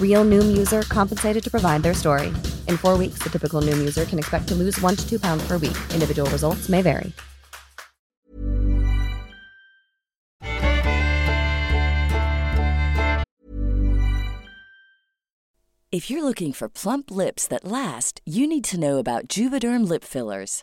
Real 0.00 0.26
Noom 0.26 0.58
user 0.58 0.82
compensated 0.82 1.42
to 1.42 1.50
provide 1.50 1.82
their 1.82 1.94
story. 1.94 2.28
In 2.68 2.76
four 2.76 2.98
weeks, 2.98 3.20
the 3.20 3.30
typical 3.30 3.62
Noom 3.62 3.78
user 3.78 4.04
can 4.04 4.18
expect 4.18 4.48
to 4.48 4.54
lose 4.54 4.78
one 4.82 4.94
to 4.94 5.08
two 5.08 5.18
pounds 5.18 5.42
per 5.48 5.56
week. 5.56 5.78
Individual 5.94 6.30
results 6.30 6.68
may 6.68 6.82
vary. 6.82 7.14
If 15.92 16.08
you're 16.08 16.22
looking 16.22 16.52
for 16.52 16.68
plump 16.68 17.10
lips 17.10 17.48
that 17.48 17.64
last, 17.64 18.20
you 18.24 18.46
need 18.46 18.62
to 18.66 18.78
know 18.78 18.98
about 18.98 19.26
Juvederm 19.26 19.88
lip 19.88 20.04
fillers. 20.04 20.62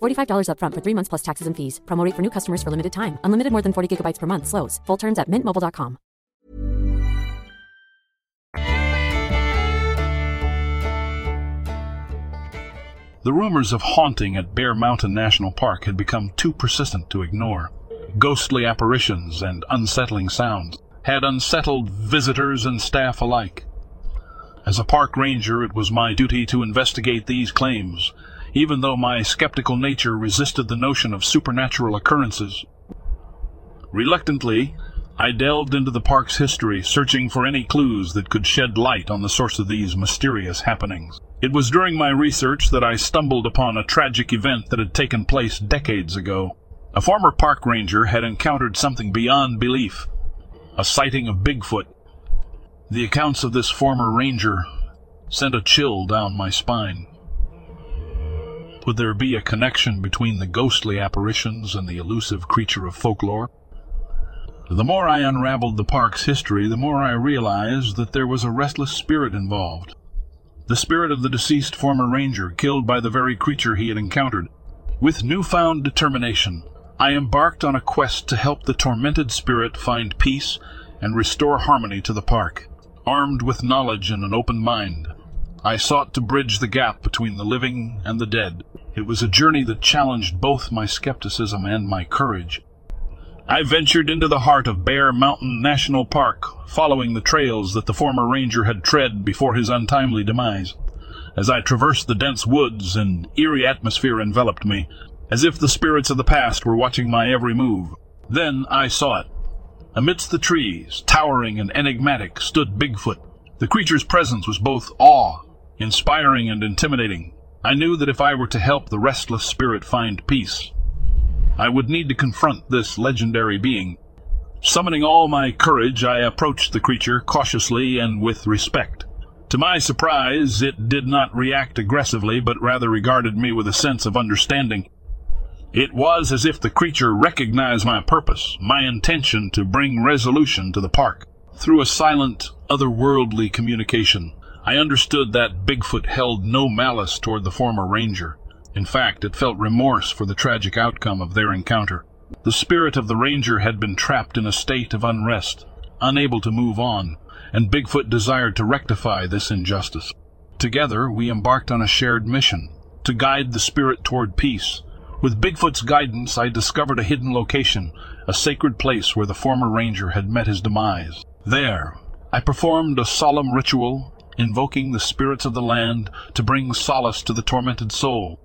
$45 0.00 0.48
upfront 0.50 0.74
for 0.74 0.80
three 0.80 0.94
months 0.94 1.08
plus 1.08 1.22
taxes 1.22 1.46
and 1.46 1.56
fees. 1.56 1.80
Promote 1.86 2.14
for 2.14 2.22
new 2.22 2.30
customers 2.30 2.62
for 2.62 2.70
limited 2.70 2.92
time. 2.92 3.18
Unlimited 3.24 3.50
more 3.50 3.62
than 3.62 3.72
40 3.72 3.96
gigabytes 3.96 4.18
per 4.18 4.26
month. 4.26 4.46
Slows. 4.46 4.80
Full 4.86 4.96
terms 4.96 5.18
at 5.18 5.28
mintmobile.com. 5.28 5.98
The 13.24 13.32
rumors 13.32 13.72
of 13.72 13.82
haunting 13.82 14.36
at 14.36 14.54
Bear 14.54 14.74
Mountain 14.74 15.12
National 15.12 15.52
Park 15.52 15.84
had 15.84 15.96
become 15.96 16.32
too 16.36 16.52
persistent 16.52 17.10
to 17.10 17.22
ignore. 17.22 17.70
Ghostly 18.16 18.64
apparitions 18.64 19.42
and 19.42 19.64
unsettling 19.68 20.28
sounds 20.28 20.78
had 21.02 21.24
unsettled 21.24 21.90
visitors 21.90 22.64
and 22.64 22.80
staff 22.80 23.20
alike. 23.20 23.66
As 24.64 24.78
a 24.78 24.84
park 24.84 25.16
ranger, 25.16 25.62
it 25.62 25.74
was 25.74 25.90
my 25.90 26.14
duty 26.14 26.46
to 26.46 26.62
investigate 26.62 27.26
these 27.26 27.52
claims, 27.52 28.12
even 28.54 28.80
though 28.80 28.96
my 28.96 29.22
skeptical 29.22 29.76
nature 29.76 30.16
resisted 30.16 30.68
the 30.68 30.76
notion 30.76 31.12
of 31.12 31.24
supernatural 31.24 31.96
occurrences. 31.96 32.64
Reluctantly, 33.92 34.74
I 35.18 35.32
delved 35.32 35.74
into 35.74 35.90
the 35.90 36.00
park's 36.00 36.36
history, 36.36 36.82
searching 36.82 37.28
for 37.28 37.44
any 37.44 37.64
clues 37.64 38.12
that 38.12 38.30
could 38.30 38.46
shed 38.46 38.78
light 38.78 39.10
on 39.10 39.22
the 39.22 39.28
source 39.28 39.58
of 39.58 39.66
these 39.66 39.96
mysterious 39.96 40.60
happenings. 40.60 41.20
It 41.42 41.52
was 41.52 41.70
during 41.70 41.96
my 41.96 42.10
research 42.10 42.70
that 42.70 42.84
I 42.84 42.94
stumbled 42.94 43.44
upon 43.44 43.76
a 43.76 43.82
tragic 43.82 44.32
event 44.32 44.70
that 44.70 44.78
had 44.78 44.94
taken 44.94 45.24
place 45.24 45.58
decades 45.58 46.14
ago. 46.14 46.56
A 46.94 47.00
former 47.00 47.32
park 47.32 47.66
ranger 47.66 48.04
had 48.04 48.22
encountered 48.22 48.76
something 48.76 49.10
beyond 49.10 49.58
belief 49.58 50.06
a 50.78 50.84
sighting 50.84 51.26
of 51.26 51.38
Bigfoot. 51.38 51.86
The 52.88 53.04
accounts 53.04 53.42
of 53.42 53.52
this 53.52 53.68
former 53.68 54.12
ranger 54.12 54.64
sent 55.28 55.56
a 55.56 55.60
chill 55.60 56.06
down 56.06 56.36
my 56.36 56.50
spine. 56.50 57.07
Would 58.88 58.96
there 58.96 59.12
be 59.12 59.34
a 59.34 59.42
connection 59.42 60.00
between 60.00 60.38
the 60.38 60.46
ghostly 60.46 60.98
apparitions 60.98 61.74
and 61.74 61.86
the 61.86 61.98
elusive 61.98 62.48
creature 62.48 62.86
of 62.86 62.96
folklore? 62.96 63.50
The 64.70 64.82
more 64.82 65.06
I 65.06 65.18
unraveled 65.18 65.76
the 65.76 65.84
park's 65.84 66.24
history, 66.24 66.66
the 66.68 66.78
more 66.78 67.02
I 67.02 67.10
realized 67.10 67.96
that 67.96 68.14
there 68.14 68.26
was 68.26 68.44
a 68.44 68.50
restless 68.50 68.90
spirit 68.90 69.34
involved. 69.34 69.94
The 70.68 70.74
spirit 70.74 71.12
of 71.12 71.20
the 71.20 71.28
deceased 71.28 71.76
former 71.76 72.08
ranger, 72.08 72.48
killed 72.48 72.86
by 72.86 73.00
the 73.00 73.10
very 73.10 73.36
creature 73.36 73.76
he 73.76 73.90
had 73.90 73.98
encountered. 73.98 74.48
With 75.00 75.22
newfound 75.22 75.84
determination, 75.84 76.62
I 76.98 77.12
embarked 77.12 77.64
on 77.64 77.76
a 77.76 77.82
quest 77.82 78.26
to 78.28 78.36
help 78.36 78.62
the 78.62 78.72
tormented 78.72 79.30
spirit 79.30 79.76
find 79.76 80.16
peace 80.16 80.58
and 81.02 81.14
restore 81.14 81.58
harmony 81.58 82.00
to 82.00 82.14
the 82.14 82.22
park. 82.22 82.70
Armed 83.06 83.42
with 83.42 83.62
knowledge 83.62 84.10
and 84.10 84.24
an 84.24 84.32
open 84.32 84.58
mind, 84.58 85.08
I 85.62 85.76
sought 85.76 86.14
to 86.14 86.22
bridge 86.22 86.60
the 86.60 86.68
gap 86.68 87.02
between 87.02 87.36
the 87.36 87.44
living 87.44 88.00
and 88.04 88.18
the 88.18 88.26
dead. 88.26 88.62
It 88.98 89.06
was 89.06 89.22
a 89.22 89.28
journey 89.28 89.62
that 89.62 89.80
challenged 89.80 90.40
both 90.40 90.72
my 90.72 90.84
skepticism 90.84 91.64
and 91.64 91.86
my 91.86 92.02
courage. 92.02 92.64
I 93.46 93.62
ventured 93.62 94.10
into 94.10 94.26
the 94.26 94.40
heart 94.40 94.66
of 94.66 94.84
Bear 94.84 95.12
Mountain 95.12 95.62
National 95.62 96.04
Park, 96.04 96.44
following 96.68 97.14
the 97.14 97.20
trails 97.20 97.74
that 97.74 97.86
the 97.86 97.94
former 97.94 98.26
ranger 98.26 98.64
had 98.64 98.82
tread 98.82 99.24
before 99.24 99.54
his 99.54 99.68
untimely 99.68 100.24
demise. 100.24 100.74
As 101.36 101.48
I 101.48 101.60
traversed 101.60 102.08
the 102.08 102.16
dense 102.16 102.44
woods, 102.44 102.96
an 102.96 103.28
eerie 103.36 103.64
atmosphere 103.64 104.20
enveloped 104.20 104.64
me, 104.64 104.88
as 105.30 105.44
if 105.44 105.60
the 105.60 105.68
spirits 105.68 106.10
of 106.10 106.16
the 106.16 106.24
past 106.24 106.66
were 106.66 106.74
watching 106.74 107.08
my 107.08 107.32
every 107.32 107.54
move. 107.54 107.90
Then 108.28 108.66
I 108.68 108.88
saw 108.88 109.20
it. 109.20 109.28
Amidst 109.94 110.32
the 110.32 110.38
trees, 110.38 111.04
towering 111.06 111.60
and 111.60 111.70
enigmatic, 111.72 112.40
stood 112.40 112.80
Bigfoot. 112.80 113.20
The 113.60 113.68
creature's 113.68 114.02
presence 114.02 114.48
was 114.48 114.58
both 114.58 114.90
awe, 114.98 115.42
inspiring 115.78 116.50
and 116.50 116.64
intimidating. 116.64 117.32
I 117.64 117.74
knew 117.74 117.96
that 117.96 118.08
if 118.08 118.20
I 118.20 118.34
were 118.34 118.46
to 118.48 118.58
help 118.58 118.88
the 118.88 119.00
restless 119.00 119.44
spirit 119.44 119.84
find 119.84 120.26
peace, 120.26 120.70
I 121.58 121.68
would 121.68 121.90
need 121.90 122.08
to 122.08 122.14
confront 122.14 122.70
this 122.70 122.98
legendary 122.98 123.58
being. 123.58 123.98
Summoning 124.60 125.02
all 125.02 125.26
my 125.26 125.50
courage, 125.50 126.04
I 126.04 126.20
approached 126.20 126.72
the 126.72 126.80
creature 126.80 127.20
cautiously 127.20 127.98
and 127.98 128.22
with 128.22 128.46
respect. 128.46 129.04
To 129.50 129.58
my 129.58 129.78
surprise, 129.78 130.62
it 130.62 130.88
did 130.88 131.06
not 131.06 131.34
react 131.34 131.78
aggressively, 131.78 132.38
but 132.38 132.60
rather 132.60 132.88
regarded 132.88 133.36
me 133.36 133.50
with 133.50 133.66
a 133.66 133.72
sense 133.72 134.06
of 134.06 134.16
understanding. 134.16 134.88
It 135.72 135.92
was 135.92 136.32
as 136.32 136.44
if 136.44 136.60
the 136.60 136.70
creature 136.70 137.14
recognized 137.14 137.84
my 137.84 138.00
purpose, 138.00 138.56
my 138.60 138.86
intention 138.86 139.50
to 139.54 139.64
bring 139.64 140.04
resolution 140.04 140.72
to 140.72 140.80
the 140.80 140.88
park. 140.88 141.26
Through 141.56 141.80
a 141.80 141.86
silent, 141.86 142.50
otherworldly 142.70 143.52
communication, 143.52 144.32
I 144.68 144.76
understood 144.76 145.32
that 145.32 145.64
Bigfoot 145.64 146.04
held 146.04 146.44
no 146.44 146.68
malice 146.68 147.18
toward 147.18 147.44
the 147.44 147.50
former 147.50 147.86
ranger. 147.86 148.36
In 148.74 148.84
fact, 148.84 149.24
it 149.24 149.34
felt 149.34 149.56
remorse 149.56 150.10
for 150.10 150.26
the 150.26 150.34
tragic 150.34 150.76
outcome 150.76 151.22
of 151.22 151.32
their 151.32 151.54
encounter. 151.54 152.04
The 152.44 152.52
spirit 152.52 152.98
of 152.98 153.08
the 153.08 153.16
ranger 153.16 153.60
had 153.60 153.80
been 153.80 153.96
trapped 153.96 154.36
in 154.36 154.46
a 154.46 154.52
state 154.52 154.92
of 154.92 155.04
unrest, 155.04 155.64
unable 156.02 156.42
to 156.42 156.50
move 156.50 156.78
on, 156.78 157.16
and 157.50 157.70
Bigfoot 157.70 158.10
desired 158.10 158.56
to 158.56 158.64
rectify 158.66 159.26
this 159.26 159.50
injustice. 159.50 160.12
Together, 160.58 161.10
we 161.10 161.30
embarked 161.30 161.70
on 161.70 161.80
a 161.80 161.86
shared 161.86 162.26
mission 162.26 162.68
to 163.04 163.14
guide 163.14 163.52
the 163.54 163.60
spirit 163.60 164.04
toward 164.04 164.36
peace 164.36 164.82
with 165.22 165.40
Bigfoot's 165.40 165.80
guidance, 165.80 166.36
I 166.36 166.50
discovered 166.50 166.98
a 166.98 167.04
hidden 167.04 167.32
location, 167.32 167.92
a 168.26 168.34
sacred 168.34 168.78
place 168.78 169.16
where 169.16 169.24
the 169.24 169.34
former 169.34 169.70
ranger 169.70 170.10
had 170.10 170.28
met 170.28 170.46
his 170.46 170.60
demise. 170.60 171.24
There, 171.46 171.96
I 172.30 172.40
performed 172.40 172.98
a 172.98 173.06
solemn 173.06 173.54
ritual, 173.54 174.12
invoking 174.38 174.92
the 174.92 175.00
spirits 175.00 175.44
of 175.44 175.52
the 175.52 175.62
land 175.62 176.10
to 176.34 176.42
bring 176.42 176.72
solace 176.72 177.22
to 177.22 177.32
the 177.32 177.42
tormented 177.42 177.92
soul. 177.92 178.40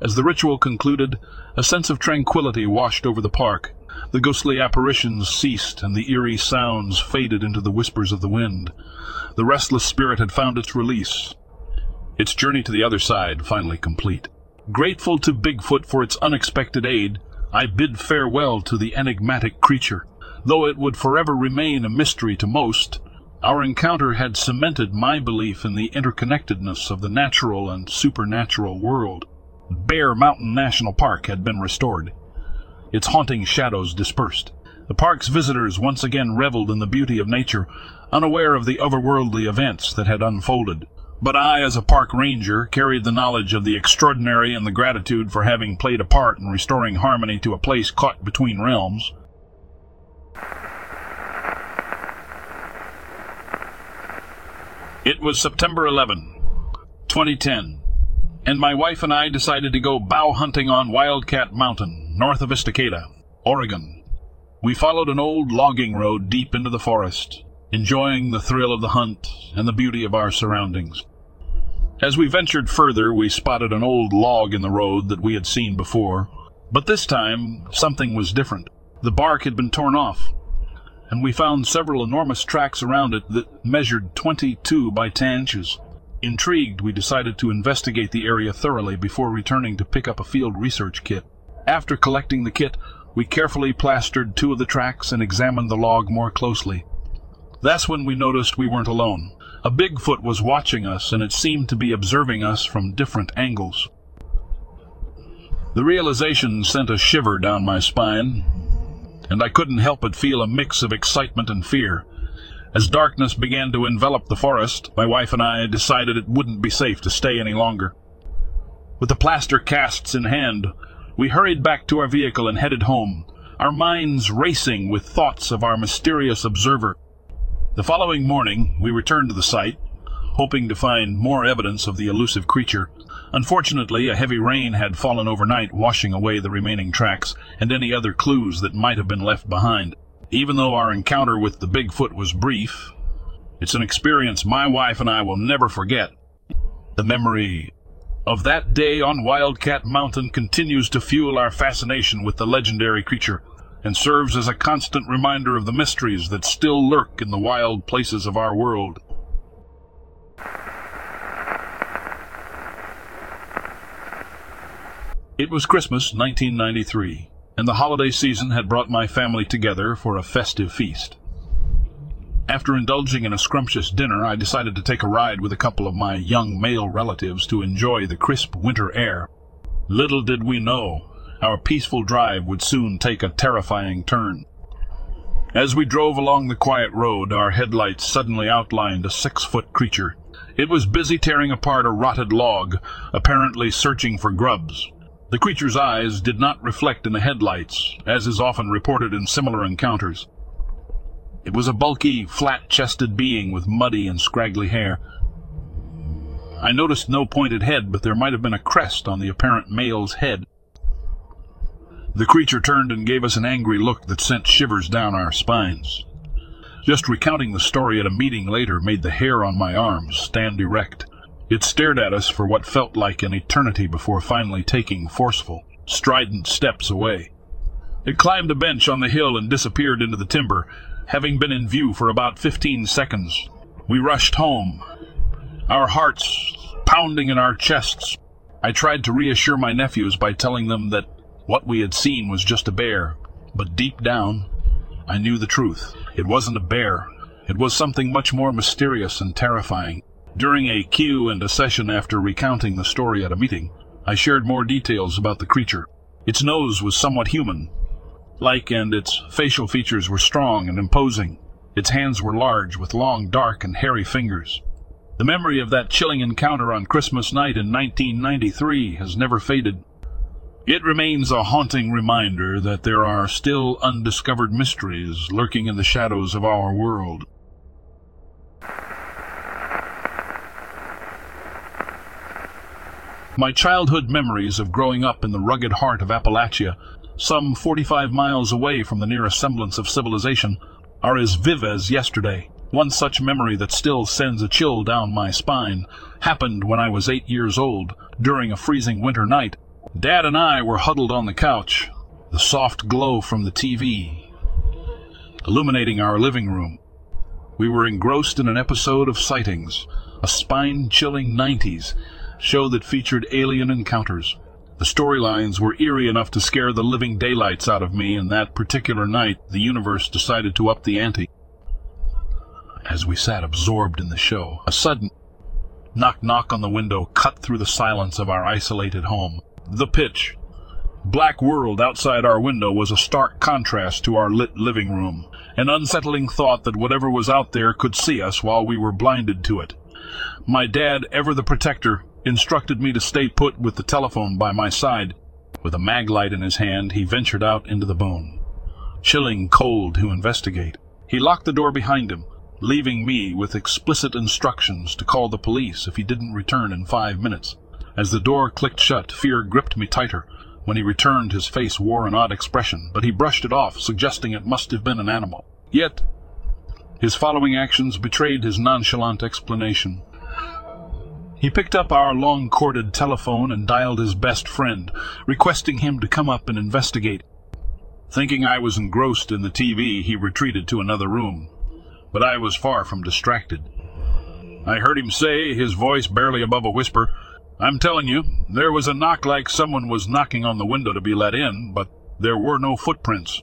As 0.00 0.14
the 0.14 0.24
ritual 0.24 0.58
concluded, 0.58 1.18
a 1.56 1.62
sense 1.62 1.88
of 1.88 1.98
tranquility 1.98 2.66
washed 2.66 3.06
over 3.06 3.22
the 3.22 3.30
park. 3.30 3.74
The 4.10 4.20
ghostly 4.20 4.60
apparitions 4.60 5.28
ceased, 5.28 5.82
and 5.82 5.96
the 5.96 6.10
eerie 6.12 6.36
sounds 6.36 7.00
faded 7.00 7.42
into 7.42 7.62
the 7.62 7.70
whispers 7.70 8.12
of 8.12 8.20
the 8.20 8.28
wind. 8.28 8.72
The 9.36 9.44
restless 9.46 9.84
spirit 9.84 10.18
had 10.18 10.32
found 10.32 10.58
its 10.58 10.74
release, 10.74 11.34
its 12.18 12.34
journey 12.34 12.62
to 12.62 12.72
the 12.72 12.82
other 12.82 12.98
side 12.98 13.46
finally 13.46 13.78
complete. 13.78 14.28
Grateful 14.70 15.18
to 15.18 15.32
Bigfoot 15.32 15.86
for 15.86 16.02
its 16.02 16.16
unexpected 16.18 16.84
aid, 16.84 17.18
I 17.52 17.66
bid 17.66 17.98
farewell 17.98 18.60
to 18.62 18.76
the 18.76 18.96
enigmatic 18.96 19.60
creature. 19.60 20.06
Though 20.44 20.66
it 20.66 20.76
would 20.76 20.96
forever 20.96 21.34
remain 21.34 21.84
a 21.84 21.90
mystery 21.90 22.36
to 22.36 22.46
most, 22.46 23.00
our 23.46 23.62
encounter 23.62 24.14
had 24.14 24.36
cemented 24.36 24.92
my 24.92 25.20
belief 25.20 25.64
in 25.64 25.76
the 25.76 25.88
interconnectedness 25.90 26.90
of 26.90 27.00
the 27.00 27.08
natural 27.08 27.70
and 27.70 27.88
supernatural 27.88 28.80
world. 28.80 29.24
Bear 29.70 30.16
Mountain 30.16 30.52
National 30.52 30.92
Park 30.92 31.26
had 31.26 31.44
been 31.44 31.60
restored, 31.60 32.12
its 32.92 33.06
haunting 33.06 33.44
shadows 33.44 33.94
dispersed. 33.94 34.50
The 34.88 34.94
park's 34.94 35.28
visitors 35.28 35.78
once 35.78 36.02
again 36.02 36.34
reveled 36.34 36.72
in 36.72 36.80
the 36.80 36.88
beauty 36.88 37.20
of 37.20 37.28
nature, 37.28 37.68
unaware 38.10 38.56
of 38.56 38.64
the 38.64 38.78
otherworldly 38.78 39.48
events 39.48 39.92
that 39.92 40.08
had 40.08 40.22
unfolded. 40.22 40.88
But 41.22 41.36
I, 41.36 41.62
as 41.62 41.76
a 41.76 41.82
park 41.82 42.12
ranger, 42.12 42.66
carried 42.66 43.04
the 43.04 43.12
knowledge 43.12 43.54
of 43.54 43.64
the 43.64 43.76
extraordinary 43.76 44.56
and 44.56 44.66
the 44.66 44.72
gratitude 44.72 45.30
for 45.30 45.44
having 45.44 45.76
played 45.76 46.00
a 46.00 46.04
part 46.04 46.40
in 46.40 46.48
restoring 46.48 46.96
harmony 46.96 47.38
to 47.38 47.54
a 47.54 47.58
place 47.58 47.92
caught 47.92 48.24
between 48.24 48.60
realms. 48.60 49.12
It 55.06 55.20
was 55.20 55.40
September 55.40 55.86
11, 55.86 56.34
2010, 57.06 57.80
and 58.44 58.58
my 58.58 58.74
wife 58.74 59.04
and 59.04 59.14
I 59.14 59.28
decided 59.28 59.72
to 59.72 59.78
go 59.78 60.00
bow 60.00 60.32
hunting 60.32 60.68
on 60.68 60.90
Wildcat 60.90 61.52
Mountain, 61.52 62.16
north 62.18 62.42
of 62.42 62.50
Estacada, 62.50 63.04
Oregon. 63.44 64.02
We 64.64 64.74
followed 64.74 65.08
an 65.08 65.20
old 65.20 65.52
logging 65.52 65.94
road 65.94 66.28
deep 66.28 66.56
into 66.56 66.70
the 66.70 66.80
forest, 66.80 67.44
enjoying 67.70 68.32
the 68.32 68.40
thrill 68.40 68.72
of 68.72 68.80
the 68.80 68.98
hunt 68.98 69.28
and 69.54 69.68
the 69.68 69.72
beauty 69.72 70.02
of 70.02 70.12
our 70.12 70.32
surroundings. 70.32 71.04
As 72.02 72.18
we 72.18 72.26
ventured 72.26 72.68
further, 72.68 73.14
we 73.14 73.28
spotted 73.28 73.72
an 73.72 73.84
old 73.84 74.12
log 74.12 74.54
in 74.54 74.62
the 74.62 74.72
road 74.72 75.08
that 75.10 75.22
we 75.22 75.34
had 75.34 75.46
seen 75.46 75.76
before, 75.76 76.28
but 76.72 76.86
this 76.86 77.06
time 77.06 77.68
something 77.70 78.16
was 78.16 78.32
different. 78.32 78.68
The 79.04 79.12
bark 79.12 79.44
had 79.44 79.54
been 79.54 79.70
torn 79.70 79.94
off, 79.94 80.32
and 81.10 81.22
we 81.22 81.32
found 81.32 81.66
several 81.66 82.02
enormous 82.02 82.44
tracks 82.44 82.82
around 82.82 83.14
it 83.14 83.28
that 83.30 83.64
measured 83.64 84.14
22 84.14 84.90
by 84.90 85.08
10 85.08 85.40
inches. 85.40 85.78
Intrigued, 86.22 86.80
we 86.80 86.92
decided 86.92 87.38
to 87.38 87.50
investigate 87.50 88.10
the 88.10 88.26
area 88.26 88.52
thoroughly 88.52 88.96
before 88.96 89.30
returning 89.30 89.76
to 89.76 89.84
pick 89.84 90.08
up 90.08 90.18
a 90.18 90.24
field 90.24 90.58
research 90.58 91.04
kit. 91.04 91.24
After 91.66 91.96
collecting 91.96 92.44
the 92.44 92.50
kit, 92.50 92.76
we 93.14 93.24
carefully 93.24 93.72
plastered 93.72 94.36
two 94.36 94.52
of 94.52 94.58
the 94.58 94.66
tracks 94.66 95.12
and 95.12 95.22
examined 95.22 95.70
the 95.70 95.76
log 95.76 96.10
more 96.10 96.30
closely. 96.30 96.84
That's 97.62 97.88
when 97.88 98.04
we 98.04 98.14
noticed 98.14 98.58
we 98.58 98.66
weren't 98.66 98.88
alone. 98.88 99.32
A 99.64 99.70
Bigfoot 99.70 100.22
was 100.22 100.42
watching 100.42 100.86
us, 100.86 101.12
and 101.12 101.22
it 101.22 101.32
seemed 101.32 101.68
to 101.70 101.76
be 101.76 101.92
observing 101.92 102.44
us 102.44 102.64
from 102.64 102.94
different 102.94 103.32
angles. 103.36 103.88
The 105.74 105.84
realization 105.84 106.64
sent 106.64 106.88
a 106.88 106.96
shiver 106.96 107.38
down 107.38 107.64
my 107.64 107.80
spine, 107.80 108.44
and 109.30 109.42
I 109.42 109.48
couldn't 109.48 109.78
help 109.78 110.00
but 110.00 110.16
feel 110.16 110.42
a 110.42 110.46
mix 110.46 110.82
of 110.82 110.92
excitement 110.92 111.50
and 111.50 111.64
fear. 111.64 112.04
As 112.74 112.88
darkness 112.88 113.34
began 113.34 113.72
to 113.72 113.86
envelop 113.86 114.26
the 114.26 114.36
forest, 114.36 114.90
my 114.96 115.06
wife 115.06 115.32
and 115.32 115.42
I 115.42 115.66
decided 115.66 116.16
it 116.16 116.28
wouldn't 116.28 116.60
be 116.60 116.70
safe 116.70 117.00
to 117.02 117.10
stay 117.10 117.40
any 117.40 117.54
longer. 117.54 117.94
With 119.00 119.08
the 119.08 119.16
plaster 119.16 119.58
casts 119.58 120.14
in 120.14 120.24
hand, 120.24 120.66
we 121.16 121.28
hurried 121.28 121.62
back 121.62 121.86
to 121.86 121.98
our 121.98 122.08
vehicle 122.08 122.48
and 122.48 122.58
headed 122.58 122.82
home, 122.82 123.24
our 123.58 123.72
minds 123.72 124.30
racing 124.30 124.90
with 124.90 125.08
thoughts 125.08 125.50
of 125.50 125.64
our 125.64 125.76
mysterious 125.76 126.44
observer. 126.44 126.96
The 127.74 127.82
following 127.82 128.26
morning, 128.26 128.78
we 128.80 128.90
returned 128.90 129.30
to 129.30 129.34
the 129.34 129.42
site, 129.42 129.78
hoping 130.34 130.68
to 130.68 130.74
find 130.74 131.18
more 131.18 131.46
evidence 131.46 131.86
of 131.86 131.96
the 131.96 132.08
elusive 132.08 132.46
creature. 132.46 132.90
Unfortunately, 133.32 134.08
a 134.08 134.16
heavy 134.16 134.38
rain 134.38 134.74
had 134.74 134.96
fallen 134.96 135.28
overnight, 135.28 135.72
washing 135.72 136.12
away 136.12 136.38
the 136.38 136.50
remaining 136.50 136.92
tracks 136.92 137.34
and 137.60 137.72
any 137.72 137.92
other 137.92 138.12
clues 138.12 138.60
that 138.60 138.74
might 138.74 138.98
have 138.98 139.08
been 139.08 139.20
left 139.20 139.48
behind. 139.48 139.94
Even 140.30 140.56
though 140.56 140.74
our 140.74 140.92
encounter 140.92 141.38
with 141.38 141.60
the 141.60 141.68
Bigfoot 141.68 142.12
was 142.12 142.32
brief, 142.32 142.92
it's 143.60 143.74
an 143.74 143.82
experience 143.82 144.44
my 144.44 144.66
wife 144.66 145.00
and 145.00 145.08
I 145.08 145.22
will 145.22 145.36
never 145.36 145.68
forget. 145.68 146.10
The 146.96 147.04
memory 147.04 147.72
of 148.26 148.42
that 148.42 148.74
day 148.74 149.00
on 149.00 149.24
Wildcat 149.24 149.84
Mountain 149.84 150.30
continues 150.30 150.88
to 150.90 151.00
fuel 151.00 151.38
our 151.38 151.50
fascination 151.50 152.24
with 152.24 152.36
the 152.36 152.46
legendary 152.46 153.02
creature 153.02 153.42
and 153.84 153.96
serves 153.96 154.36
as 154.36 154.48
a 154.48 154.54
constant 154.54 155.08
reminder 155.08 155.56
of 155.56 155.64
the 155.64 155.72
mysteries 155.72 156.28
that 156.30 156.44
still 156.44 156.88
lurk 156.88 157.22
in 157.22 157.30
the 157.30 157.38
wild 157.38 157.86
places 157.86 158.26
of 158.26 158.36
our 158.36 158.54
world. 158.54 158.98
It 165.38 165.50
was 165.50 165.66
Christmas 165.66 166.14
1993, 166.14 167.28
and 167.58 167.68
the 167.68 167.74
holiday 167.74 168.10
season 168.10 168.52
had 168.52 168.70
brought 168.70 168.88
my 168.88 169.06
family 169.06 169.44
together 169.44 169.94
for 169.94 170.16
a 170.16 170.22
festive 170.22 170.72
feast. 170.72 171.18
After 172.48 172.74
indulging 172.74 173.26
in 173.26 173.34
a 173.34 173.38
scrumptious 173.38 173.90
dinner, 173.90 174.24
I 174.24 174.34
decided 174.34 174.74
to 174.76 174.82
take 174.82 175.02
a 175.02 175.08
ride 175.08 175.42
with 175.42 175.52
a 175.52 175.56
couple 175.58 175.86
of 175.86 175.94
my 175.94 176.14
young 176.14 176.58
male 176.58 176.88
relatives 176.88 177.46
to 177.48 177.60
enjoy 177.60 178.06
the 178.06 178.16
crisp 178.16 178.56
winter 178.56 178.90
air. 178.96 179.28
Little 179.88 180.22
did 180.22 180.42
we 180.42 180.58
know 180.58 181.10
our 181.42 181.58
peaceful 181.58 182.02
drive 182.02 182.46
would 182.46 182.62
soon 182.62 182.98
take 182.98 183.22
a 183.22 183.28
terrifying 183.28 184.04
turn. 184.04 184.46
As 185.54 185.76
we 185.76 185.84
drove 185.84 186.16
along 186.16 186.48
the 186.48 186.56
quiet 186.56 186.92
road, 186.94 187.30
our 187.30 187.50
headlights 187.50 188.06
suddenly 188.06 188.48
outlined 188.48 189.04
a 189.04 189.10
six-foot 189.10 189.74
creature. 189.74 190.16
It 190.56 190.70
was 190.70 190.86
busy 190.86 191.18
tearing 191.18 191.50
apart 191.50 191.84
a 191.84 191.90
rotted 191.90 192.32
log, 192.32 192.76
apparently 193.12 193.70
searching 193.70 194.16
for 194.16 194.30
grubs. 194.30 194.90
The 195.28 195.38
creature's 195.38 195.76
eyes 195.76 196.20
did 196.20 196.38
not 196.38 196.62
reflect 196.62 197.06
in 197.06 197.12
the 197.12 197.20
headlights, 197.20 197.96
as 198.06 198.28
is 198.28 198.40
often 198.40 198.70
reported 198.70 199.12
in 199.12 199.26
similar 199.26 199.64
encounters. 199.64 200.28
It 201.44 201.52
was 201.52 201.66
a 201.66 201.72
bulky, 201.72 202.24
flat-chested 202.26 203.16
being 203.16 203.50
with 203.50 203.66
muddy 203.66 204.06
and 204.06 204.20
scraggly 204.20 204.68
hair. 204.68 205.00
I 206.60 206.72
noticed 206.72 207.08
no 207.08 207.26
pointed 207.26 207.62
head, 207.62 207.90
but 207.90 208.02
there 208.02 208.14
might 208.14 208.32
have 208.32 208.42
been 208.42 208.54
a 208.54 208.58
crest 208.58 209.08
on 209.08 209.18
the 209.18 209.28
apparent 209.28 209.68
male's 209.68 210.14
head. 210.14 210.46
The 212.14 212.26
creature 212.26 212.60
turned 212.60 212.92
and 212.92 213.06
gave 213.06 213.24
us 213.24 213.36
an 213.36 213.44
angry 213.44 213.78
look 213.78 214.06
that 214.06 214.20
sent 214.20 214.46
shivers 214.46 214.88
down 214.88 215.14
our 215.14 215.32
spines. 215.32 216.04
Just 216.84 217.08
recounting 217.08 217.52
the 217.52 217.60
story 217.60 217.98
at 217.98 218.06
a 218.06 218.10
meeting 218.10 218.46
later 218.46 218.80
made 218.80 219.02
the 219.02 219.10
hair 219.10 219.44
on 219.44 219.58
my 219.58 219.74
arms 219.74 220.16
stand 220.16 220.60
erect. 220.60 221.04
It 221.48 221.62
stared 221.62 221.98
at 221.98 222.12
us 222.12 222.28
for 222.28 222.46
what 222.46 222.66
felt 222.66 222.96
like 222.96 223.22
an 223.22 223.32
eternity 223.32 223.86
before 223.86 224.20
finally 224.20 224.64
taking 224.64 225.08
forceful, 225.08 225.62
strident 225.86 226.46
steps 226.46 226.90
away. 226.90 227.30
It 228.04 228.18
climbed 228.18 228.50
a 228.50 228.54
bench 228.54 228.88
on 228.88 229.00
the 229.00 229.08
hill 229.08 229.36
and 229.36 229.48
disappeared 229.48 230.02
into 230.02 230.16
the 230.16 230.24
timber, 230.24 230.66
having 231.06 231.38
been 231.38 231.52
in 231.52 231.68
view 231.68 231.92
for 231.92 232.08
about 232.08 232.38
fifteen 232.38 232.86
seconds. 232.86 233.48
We 233.88 233.98
rushed 234.00 234.34
home, 234.34 234.82
our 235.68 235.86
hearts 235.86 236.56
pounding 236.84 237.28
in 237.28 237.38
our 237.38 237.54
chests. 237.54 238.16
I 238.62 238.72
tried 238.72 239.04
to 239.04 239.12
reassure 239.12 239.56
my 239.56 239.72
nephews 239.72 240.16
by 240.16 240.32
telling 240.32 240.66
them 240.66 240.90
that 240.90 241.06
what 241.46 241.66
we 241.66 241.80
had 241.80 241.94
seen 241.94 242.28
was 242.28 242.44
just 242.44 242.66
a 242.66 242.72
bear, 242.72 243.16
but 243.54 243.76
deep 243.76 244.02
down, 244.02 244.50
I 245.06 245.18
knew 245.18 245.38
the 245.38 245.46
truth. 245.46 245.94
It 246.16 246.26
wasn't 246.26 246.56
a 246.56 246.60
bear. 246.60 247.06
It 247.48 247.56
was 247.56 247.72
something 247.74 248.10
much 248.10 248.32
more 248.32 248.52
mysterious 248.52 249.20
and 249.20 249.36
terrifying. 249.36 250.02
During 250.36 250.66
a 250.66 250.82
Q 250.82 251.30
and 251.30 251.42
A 251.42 251.48
session 251.48 251.88
after 251.88 252.20
recounting 252.20 252.76
the 252.76 252.84
story 252.84 253.24
at 253.24 253.32
a 253.32 253.36
meeting, 253.36 253.70
I 254.06 254.14
shared 254.14 254.44
more 254.44 254.64
details 254.64 255.16
about 255.16 255.38
the 255.38 255.46
creature. 255.46 255.86
Its 256.26 256.42
nose 256.42 256.82
was 256.82 256.94
somewhat 256.94 257.28
human, 257.28 257.70
like, 258.38 258.70
and 258.70 258.92
its 258.92 259.22
facial 259.30 259.66
features 259.66 260.10
were 260.10 260.18
strong 260.18 260.68
and 260.68 260.78
imposing. 260.78 261.38
Its 261.74 261.88
hands 261.88 262.22
were 262.22 262.36
large, 262.36 262.76
with 262.76 262.92
long, 262.92 263.30
dark, 263.30 263.64
and 263.64 263.78
hairy 263.78 264.04
fingers. 264.04 264.60
The 265.16 265.24
memory 265.24 265.58
of 265.58 265.70
that 265.70 265.88
chilling 265.88 266.20
encounter 266.20 266.70
on 266.70 266.84
Christmas 266.84 267.32
night 267.32 267.56
in 267.56 267.72
1993 267.72 268.96
has 268.96 269.16
never 269.16 269.38
faded. 269.38 269.82
It 270.66 270.82
remains 270.82 271.30
a 271.30 271.44
haunting 271.44 271.92
reminder 271.92 272.60
that 272.60 272.82
there 272.82 273.06
are 273.06 273.26
still 273.26 273.78
undiscovered 273.80 274.52
mysteries 274.52 275.28
lurking 275.30 275.66
in 275.66 275.76
the 275.76 275.82
shadows 275.82 276.34
of 276.34 276.44
our 276.44 276.74
world. 276.74 277.24
My 283.38 283.52
childhood 283.52 284.08
memories 284.08 284.58
of 284.58 284.72
growing 284.72 285.04
up 285.04 285.22
in 285.22 285.30
the 285.30 285.40
rugged 285.40 285.72
heart 285.72 286.00
of 286.00 286.08
Appalachia, 286.08 286.76
some 287.18 287.54
45 287.54 288.10
miles 288.10 288.50
away 288.50 288.82
from 288.82 288.98
the 288.98 289.06
nearest 289.06 289.38
semblance 289.38 289.76
of 289.76 289.90
civilization, 289.90 290.56
are 291.02 291.18
as 291.18 291.34
vivid 291.34 291.70
as 291.70 291.90
yesterday. 291.90 292.48
One 292.70 292.88
such 292.88 293.20
memory 293.20 293.54
that 293.56 293.72
still 293.72 294.06
sends 294.06 294.40
a 294.40 294.48
chill 294.48 294.84
down 294.84 295.12
my 295.12 295.30
spine 295.30 295.84
happened 296.20 296.64
when 296.64 296.80
I 296.80 296.88
was 296.88 297.10
eight 297.10 297.28
years 297.28 297.58
old, 297.58 297.92
during 298.20 298.52
a 298.52 298.56
freezing 298.56 299.02
winter 299.02 299.26
night. 299.26 299.56
Dad 299.98 300.24
and 300.24 300.36
I 300.36 300.62
were 300.62 300.78
huddled 300.78 301.12
on 301.12 301.26
the 301.26 301.34
couch, 301.34 301.90
the 302.32 302.38
soft 302.38 302.88
glow 302.88 303.20
from 303.20 303.44
the 303.44 303.52
TV 303.52 304.26
illuminating 305.46 306.00
our 306.00 306.18
living 306.18 306.48
room. 306.48 306.78
We 307.56 307.68
were 307.68 307.86
engrossed 307.86 308.40
in 308.40 308.48
an 308.48 308.56
episode 308.56 309.08
of 309.08 309.18
Sightings, 309.18 309.86
a 310.22 310.26
spine-chilling 310.26 311.36
90s 311.36 311.94
show 312.38 312.68
that 312.68 312.84
featured 312.84 313.26
alien 313.32 313.70
encounters. 313.70 314.36
The 314.78 314.84
storylines 314.84 315.58
were 315.58 315.76
eerie 315.80 316.08
enough 316.08 316.30
to 316.32 316.40
scare 316.40 316.72
the 316.72 316.84
living 316.84 317.18
daylights 317.18 317.66
out 317.66 317.82
of 317.82 317.94
me, 317.94 318.14
and 318.14 318.30
that 318.30 318.54
particular 318.54 319.06
night 319.06 319.38
the 319.50 319.60
universe 319.60 320.08
decided 320.08 320.54
to 320.56 320.68
up 320.68 320.84
the 320.84 321.00
ante. 321.00 321.30
As 322.84 323.06
we 323.06 323.16
sat 323.16 323.42
absorbed 323.42 324.00
in 324.00 324.10
the 324.10 324.16
show, 324.16 324.60
a 324.66 324.72
sudden 324.72 325.10
knock 325.94 326.22
knock 326.22 326.52
on 326.52 326.60
the 326.60 326.68
window 326.68 327.06
cut 327.06 327.38
through 327.38 327.58
the 327.58 327.66
silence 327.66 328.18
of 328.18 328.28
our 328.28 328.44
isolated 328.44 329.04
home. 329.04 329.40
The 329.68 329.86
pitch. 329.86 330.36
Black 331.04 331.40
world 331.40 331.80
outside 331.80 332.24
our 332.24 332.38
window 332.38 332.70
was 332.70 332.90
a 332.90 332.96
stark 332.96 333.40
contrast 333.40 334.04
to 334.04 334.16
our 334.16 334.28
lit 334.28 334.56
living 334.56 334.90
room, 334.90 335.26
an 335.56 335.70
unsettling 335.70 336.28
thought 336.28 336.64
that 336.64 336.76
whatever 336.76 337.08
was 337.08 337.30
out 337.30 337.52
there 337.52 337.72
could 337.72 337.94
see 337.94 338.20
us 338.20 338.42
while 338.42 338.66
we 338.66 338.76
were 338.76 338.92
blinded 338.92 339.42
to 339.44 339.60
it. 339.60 339.74
My 340.46 340.66
dad, 340.66 341.06
ever 341.10 341.32
the 341.32 341.42
protector, 341.42 342.04
instructed 342.26 342.80
me 342.82 342.92
to 342.92 343.00
stay 343.00 343.28
put 343.28 343.58
with 343.58 343.76
the 343.76 343.82
telephone 343.82 344.36
by 344.36 344.50
my 344.50 344.68
side. 344.68 345.14
With 345.62 345.74
a 345.74 345.78
mag 345.78 346.10
light 346.10 346.32
in 346.32 346.42
his 346.42 346.56
hand, 346.56 346.92
he 346.92 347.04
ventured 347.04 347.42
out 347.42 347.68
into 347.68 347.86
the 347.86 347.94
bone, 347.94 348.40
chilling 349.00 349.48
cold 349.48 349.94
to 349.94 350.10
investigate. 350.10 350.76
He 351.08 351.20
locked 351.20 351.44
the 351.44 351.52
door 351.52 351.70
behind 351.70 352.10
him, 352.10 352.24
leaving 352.60 353.06
me 353.06 353.32
with 353.32 353.54
explicit 353.54 354.14
instructions 354.14 354.96
to 354.96 355.04
call 355.04 355.28
the 355.28 355.38
police 355.38 355.86
if 355.86 355.96
he 355.96 356.02
didn't 356.02 356.34
return 356.34 356.72
in 356.72 356.84
five 356.84 357.20
minutes. 357.20 357.56
As 357.96 358.10
the 358.10 358.20
door 358.20 358.50
clicked 358.50 358.80
shut, 358.80 359.12
fear 359.12 359.42
gripped 359.42 359.76
me 359.76 359.86
tighter. 359.86 360.26
When 360.64 360.76
he 360.76 360.82
returned, 360.82 361.32
his 361.32 361.46
face 361.46 361.78
wore 361.78 362.08
an 362.08 362.14
odd 362.14 362.32
expression, 362.32 362.90
but 362.92 363.04
he 363.04 363.12
brushed 363.12 363.44
it 363.44 363.52
off, 363.52 363.78
suggesting 363.78 364.32
it 364.32 364.44
must 364.44 364.72
have 364.72 364.82
been 364.82 364.98
an 364.98 365.08
animal. 365.08 365.44
Yet, 365.70 366.02
his 367.00 367.14
following 367.14 367.56
actions 367.56 367.98
betrayed 367.98 368.42
his 368.42 368.58
nonchalant 368.58 369.22
explanation. 369.22 370.02
He 371.46 371.50
picked 371.50 371.76
up 371.76 371.92
our 371.92 372.12
long 372.12 372.50
corded 372.50 372.92
telephone 372.92 373.52
and 373.52 373.68
dialed 373.68 374.00
his 374.00 374.16
best 374.16 374.48
friend, 374.48 374.90
requesting 375.28 375.78
him 375.78 376.00
to 376.00 376.08
come 376.08 376.28
up 376.28 376.48
and 376.48 376.58
investigate. 376.58 377.22
Thinking 378.10 378.44
I 378.44 378.58
was 378.58 378.76
engrossed 378.76 379.30
in 379.30 379.42
the 379.42 379.48
TV, 379.48 380.02
he 380.02 380.16
retreated 380.16 380.66
to 380.66 380.80
another 380.80 381.06
room. 381.06 381.48
But 382.12 382.24
I 382.24 382.36
was 382.36 382.56
far 382.56 382.84
from 382.84 383.04
distracted. 383.04 383.62
I 384.66 384.80
heard 384.80 384.98
him 384.98 385.12
say, 385.12 385.54
his 385.54 385.74
voice 385.74 386.08
barely 386.08 386.42
above 386.42 386.64
a 386.64 386.70
whisper, 386.72 387.14
I'm 387.60 387.78
telling 387.78 388.08
you, 388.08 388.24
there 388.52 388.72
was 388.72 388.88
a 388.88 388.92
knock 388.92 389.24
like 389.24 389.48
someone 389.48 389.86
was 389.86 390.08
knocking 390.08 390.44
on 390.44 390.58
the 390.58 390.66
window 390.66 390.92
to 390.92 391.00
be 391.00 391.14
let 391.14 391.32
in, 391.32 391.72
but 391.72 391.88
there 392.18 392.36
were 392.36 392.58
no 392.58 392.76
footprints. 392.76 393.40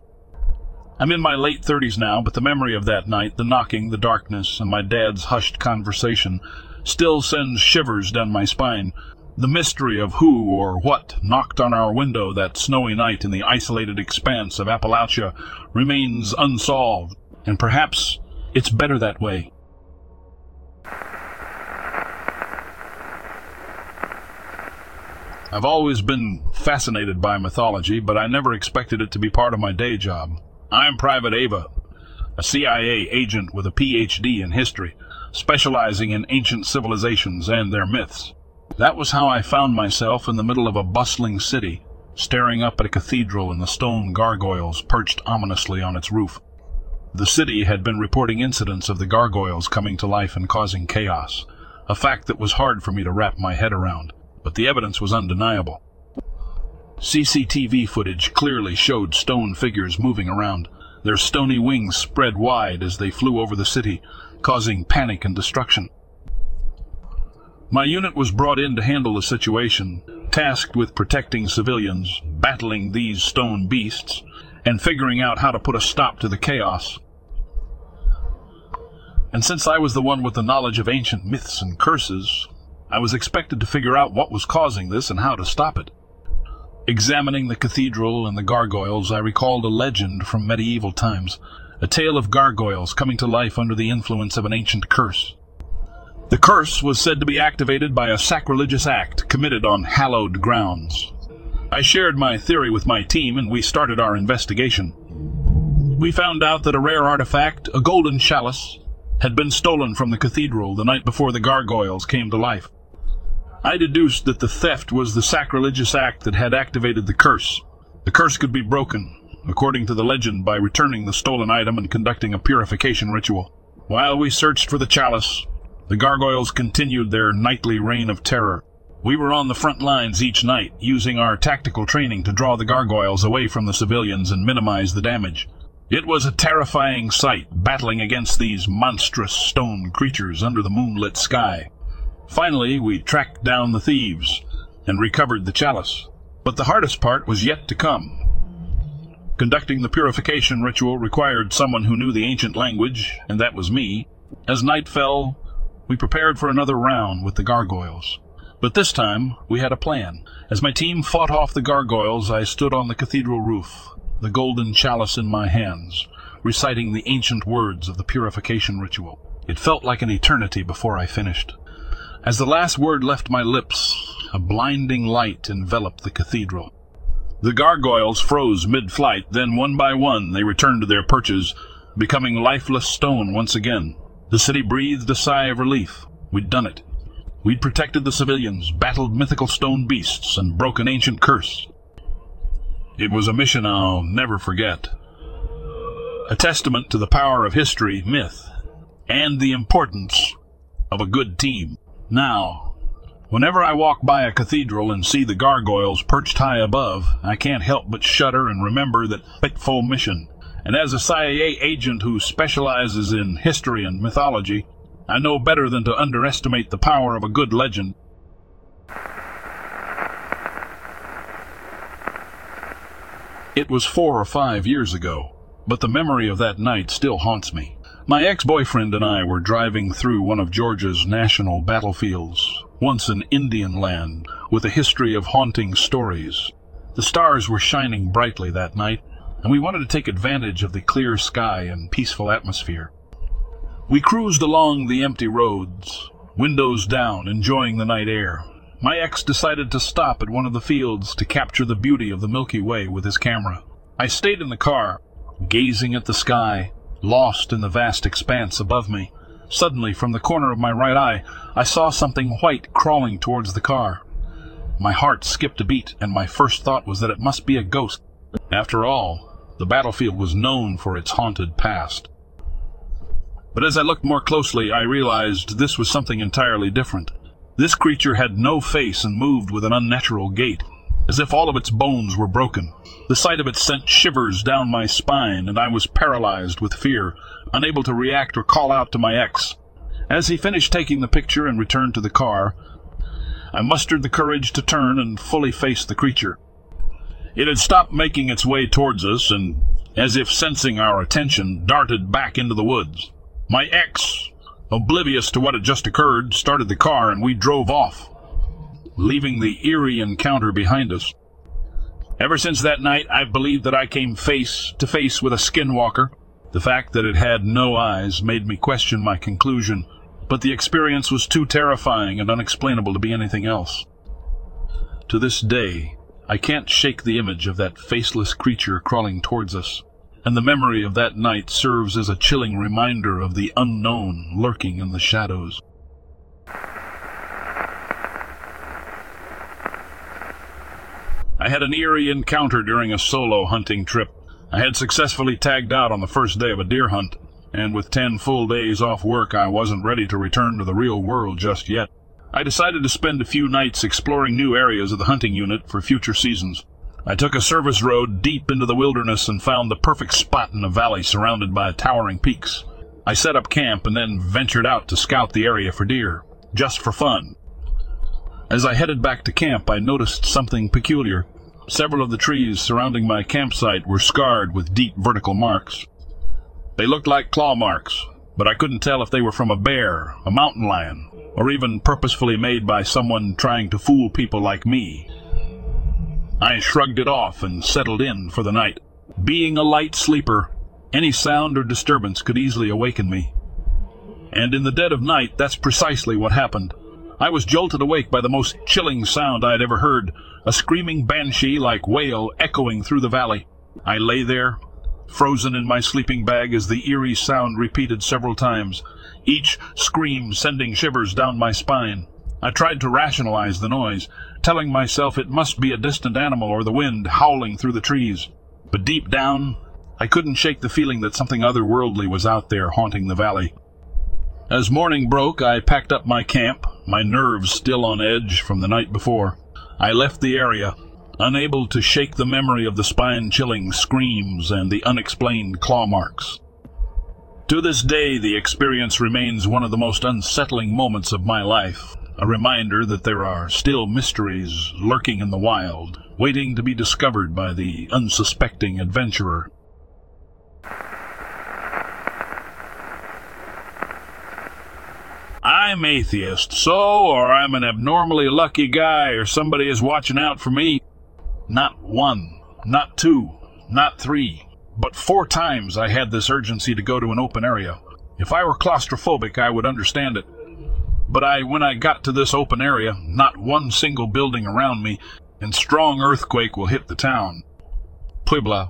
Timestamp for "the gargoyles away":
132.55-133.47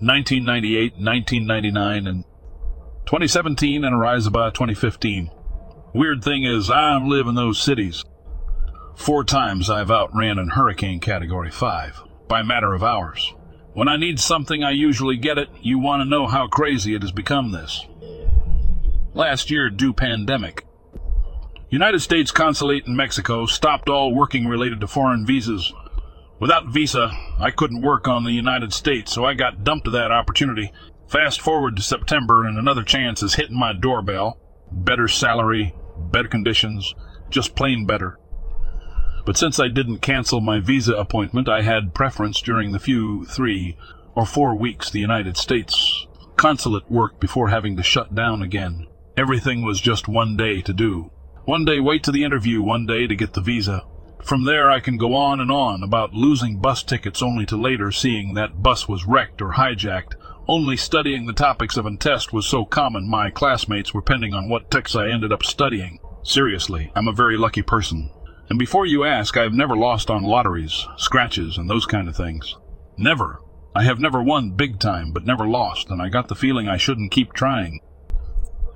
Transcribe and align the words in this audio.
1998, 0.00 0.94
1999, 0.94 2.06
and 2.08 2.24
2017, 3.04 3.84
and 3.84 3.94
Orizaba, 3.94 4.52
2015. 4.52 5.30
Weird 5.96 6.22
thing 6.22 6.44
is, 6.44 6.70
I 6.70 6.98
live 6.98 7.26
in 7.26 7.36
those 7.36 7.58
cities. 7.58 8.04
Four 8.96 9.24
times 9.24 9.70
I've 9.70 9.90
outran 9.90 10.38
in 10.38 10.50
hurricane 10.50 11.00
category 11.00 11.50
5, 11.50 12.02
by 12.28 12.42
matter 12.42 12.74
of 12.74 12.82
hours. 12.82 13.32
When 13.72 13.88
I 13.88 13.96
need 13.96 14.20
something, 14.20 14.62
I 14.62 14.72
usually 14.72 15.16
get 15.16 15.38
it. 15.38 15.48
You 15.62 15.78
want 15.78 16.02
to 16.02 16.04
know 16.04 16.26
how 16.26 16.48
crazy 16.48 16.94
it 16.94 17.00
has 17.00 17.12
become 17.12 17.50
this. 17.50 17.86
Last 19.14 19.50
year, 19.50 19.70
due 19.70 19.94
pandemic. 19.94 20.66
United 21.70 22.00
States 22.00 22.30
Consulate 22.30 22.86
in 22.86 22.94
Mexico 22.94 23.46
stopped 23.46 23.88
all 23.88 24.14
working 24.14 24.46
related 24.46 24.82
to 24.82 24.86
foreign 24.86 25.24
visas. 25.24 25.72
Without 26.38 26.66
visa, 26.66 27.10
I 27.40 27.50
couldn't 27.50 27.80
work 27.80 28.06
on 28.06 28.24
the 28.24 28.32
United 28.32 28.74
States, 28.74 29.14
so 29.14 29.24
I 29.24 29.32
got 29.32 29.64
dumped 29.64 29.86
to 29.86 29.90
that 29.92 30.12
opportunity. 30.12 30.74
Fast 31.08 31.40
forward 31.40 31.74
to 31.76 31.82
September, 31.82 32.44
and 32.44 32.58
another 32.58 32.82
chance 32.82 33.22
is 33.22 33.36
hitting 33.36 33.58
my 33.58 33.72
doorbell. 33.72 34.38
Better 34.70 35.08
salary, 35.08 35.74
better 35.98 36.28
conditions, 36.28 36.94
just 37.30 37.54
plain 37.54 37.86
better. 37.86 38.18
But 39.24 39.36
since 39.36 39.58
I 39.58 39.68
didn't 39.68 39.98
cancel 39.98 40.40
my 40.40 40.60
visa 40.60 40.94
appointment, 40.94 41.48
I 41.48 41.62
had 41.62 41.94
preference 41.94 42.40
during 42.40 42.72
the 42.72 42.78
few 42.78 43.24
three 43.24 43.76
or 44.14 44.24
four 44.24 44.54
weeks 44.54 44.88
the 44.88 45.00
United 45.00 45.36
States 45.36 46.06
consulate 46.36 46.90
worked 46.90 47.20
before 47.20 47.48
having 47.48 47.76
to 47.76 47.82
shut 47.82 48.14
down 48.14 48.42
again. 48.42 48.86
Everything 49.16 49.64
was 49.64 49.80
just 49.80 50.08
one 50.08 50.36
day 50.36 50.60
to 50.62 50.72
do. 50.72 51.10
One 51.44 51.64
day 51.64 51.80
wait 51.80 52.02
to 52.04 52.12
the 52.12 52.24
interview, 52.24 52.62
one 52.62 52.86
day 52.86 53.06
to 53.06 53.14
get 53.14 53.32
the 53.32 53.40
visa. 53.40 53.84
From 54.22 54.44
there 54.44 54.70
I 54.70 54.80
can 54.80 54.96
go 54.96 55.14
on 55.14 55.40
and 55.40 55.50
on 55.50 55.82
about 55.82 56.12
losing 56.12 56.60
bus 56.60 56.82
tickets 56.82 57.22
only 57.22 57.46
to 57.46 57.56
later 57.56 57.92
seeing 57.92 58.34
that 58.34 58.62
bus 58.62 58.88
was 58.88 59.06
wrecked 59.06 59.40
or 59.40 59.52
hijacked, 59.52 60.15
only 60.48 60.76
studying 60.76 61.26
the 61.26 61.32
topics 61.32 61.76
of 61.76 61.86
a 61.86 61.96
test 61.96 62.32
was 62.32 62.46
so 62.46 62.64
common 62.64 63.08
my 63.08 63.30
classmates 63.30 63.92
were 63.92 64.02
pending 64.02 64.32
on 64.32 64.48
what 64.48 64.70
texts 64.70 64.96
I 64.96 65.08
ended 65.08 65.32
up 65.32 65.42
studying. 65.42 65.98
Seriously, 66.22 66.92
I'm 66.94 67.08
a 67.08 67.12
very 67.12 67.36
lucky 67.36 67.62
person. 67.62 68.10
And 68.48 68.58
before 68.58 68.86
you 68.86 69.04
ask, 69.04 69.36
I 69.36 69.42
have 69.42 69.52
never 69.52 69.76
lost 69.76 70.08
on 70.08 70.22
lotteries, 70.22 70.86
scratches, 70.96 71.58
and 71.58 71.68
those 71.68 71.84
kind 71.84 72.08
of 72.08 72.16
things. 72.16 72.56
Never. 72.96 73.40
I 73.74 73.82
have 73.82 73.98
never 73.98 74.22
won 74.22 74.52
big 74.52 74.78
time, 74.78 75.12
but 75.12 75.26
never 75.26 75.46
lost, 75.46 75.90
and 75.90 76.00
I 76.00 76.08
got 76.08 76.28
the 76.28 76.36
feeling 76.36 76.68
I 76.68 76.76
shouldn't 76.76 77.10
keep 77.10 77.32
trying. 77.32 77.80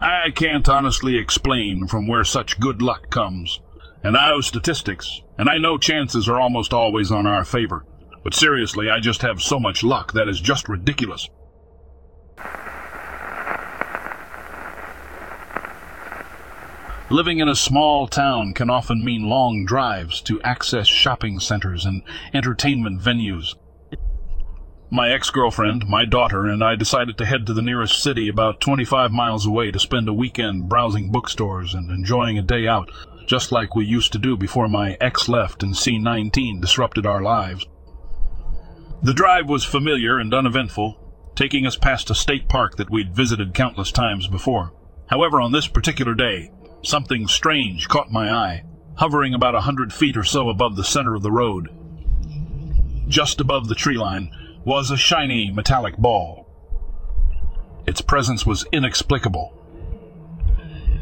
I 0.01 0.31
can't 0.35 0.69
honestly 0.69 1.17
explain 1.17 1.87
from 1.87 2.09
where 2.09 2.25
such 2.25 2.59
good 2.59 2.83
luck 2.83 3.11
comes. 3.11 3.61
And 4.03 4.17
I 4.17 4.31
know 4.31 4.41
statistics, 4.41 5.21
and 5.39 5.49
I 5.49 5.59
know 5.59 5.79
chances 5.79 6.29
are 6.29 6.41
almost 6.41 6.73
always 6.73 7.13
on 7.13 7.27
our 7.27 7.45
favor. 7.45 7.85
But 8.25 8.35
seriously, 8.35 8.91
I 8.91 8.99
just 8.99 9.23
have 9.23 9.41
so 9.41 9.61
much 9.61 9.85
luck 9.85 10.13
that 10.15 10.29
is 10.29 10.41
just 10.41 10.69
ridiculous. 10.69 11.29
Living 17.11 17.41
in 17.41 17.49
a 17.49 17.57
small 17.57 18.07
town 18.07 18.55
can 18.55 18.71
often 18.71 19.05
mean 19.05 19.29
long 19.29 19.65
drives 19.65 20.21
to 20.21 20.41
access 20.43 20.87
shopping 20.87 21.41
centers 21.41 21.85
and 21.85 22.03
entertainment 22.33 23.03
venues. 23.03 23.57
My 24.93 25.11
ex-girlfriend, 25.11 25.89
my 25.89 26.05
daughter, 26.05 26.47
and 26.47 26.63
I 26.63 26.77
decided 26.77 27.19
to 27.19 27.27
head 27.27 27.47
to 27.47 27.53
the 27.53 27.63
nearest 27.63 28.01
city 28.01 28.29
about 28.29 28.61
25 28.61 29.11
miles 29.11 29.45
away 29.45 29.73
to 29.73 29.81
spend 29.81 30.09
a 30.09 30.13
weekend 30.13 30.69
browsing 30.69 31.11
bookstores 31.11 31.75
and 31.75 31.91
enjoying 31.91 32.39
a 32.39 32.43
day 32.43 32.69
out, 32.69 32.93
just 33.27 33.51
like 33.51 33.75
we 33.75 33.85
used 33.85 34.13
to 34.13 34.19
do 34.19 34.37
before 34.37 34.69
my 34.69 34.97
ex 35.01 35.29
left 35.29 35.65
and 35.65 35.77
C-19 35.77 36.61
disrupted 36.61 37.07
our 37.07 37.23
lives. 37.23 37.67
The 39.03 39.15
drive 39.15 39.49
was 39.49 39.65
familiar 39.65 40.21
and 40.21 40.33
uneventful, 40.33 41.10
taking 41.41 41.67
us 41.67 41.77
past 41.77 42.11
a 42.11 42.15
state 42.15 42.49
park 42.49 42.77
that 42.77 42.91
we'd 42.91 43.17
visited 43.17 43.55
countless 43.55 43.91
times 43.91 44.29
before. 44.29 44.73
However, 45.09 45.41
on 45.41 45.53
this 45.53 45.67
particular 45.67 46.15
day, 46.15 46.51
Something 46.83 47.29
strange 47.29 47.89
caught 47.89 48.11
my 48.11 48.33
eye, 48.33 48.65
hovering 48.95 49.35
about 49.35 49.55
a 49.55 49.61
hundred 49.61 49.93
feet 49.93 50.17
or 50.17 50.25
so 50.25 50.49
above 50.49 50.77
the 50.77 50.85
center 50.85 51.15
of 51.15 51.23
the 51.23 51.31
road. 51.31 51.69
Just 53.07 53.41
above 53.41 53.69
the 53.69 53.75
tree 53.75 53.99
line 53.99 54.31
was 54.65 54.91
a 54.91 54.97
shiny 54.97 55.51
metallic 55.51 55.99
ball. 55.99 56.47
Its 57.87 58.01
presence 58.01 58.47
was 58.47 58.65
inexplicable, 58.73 59.53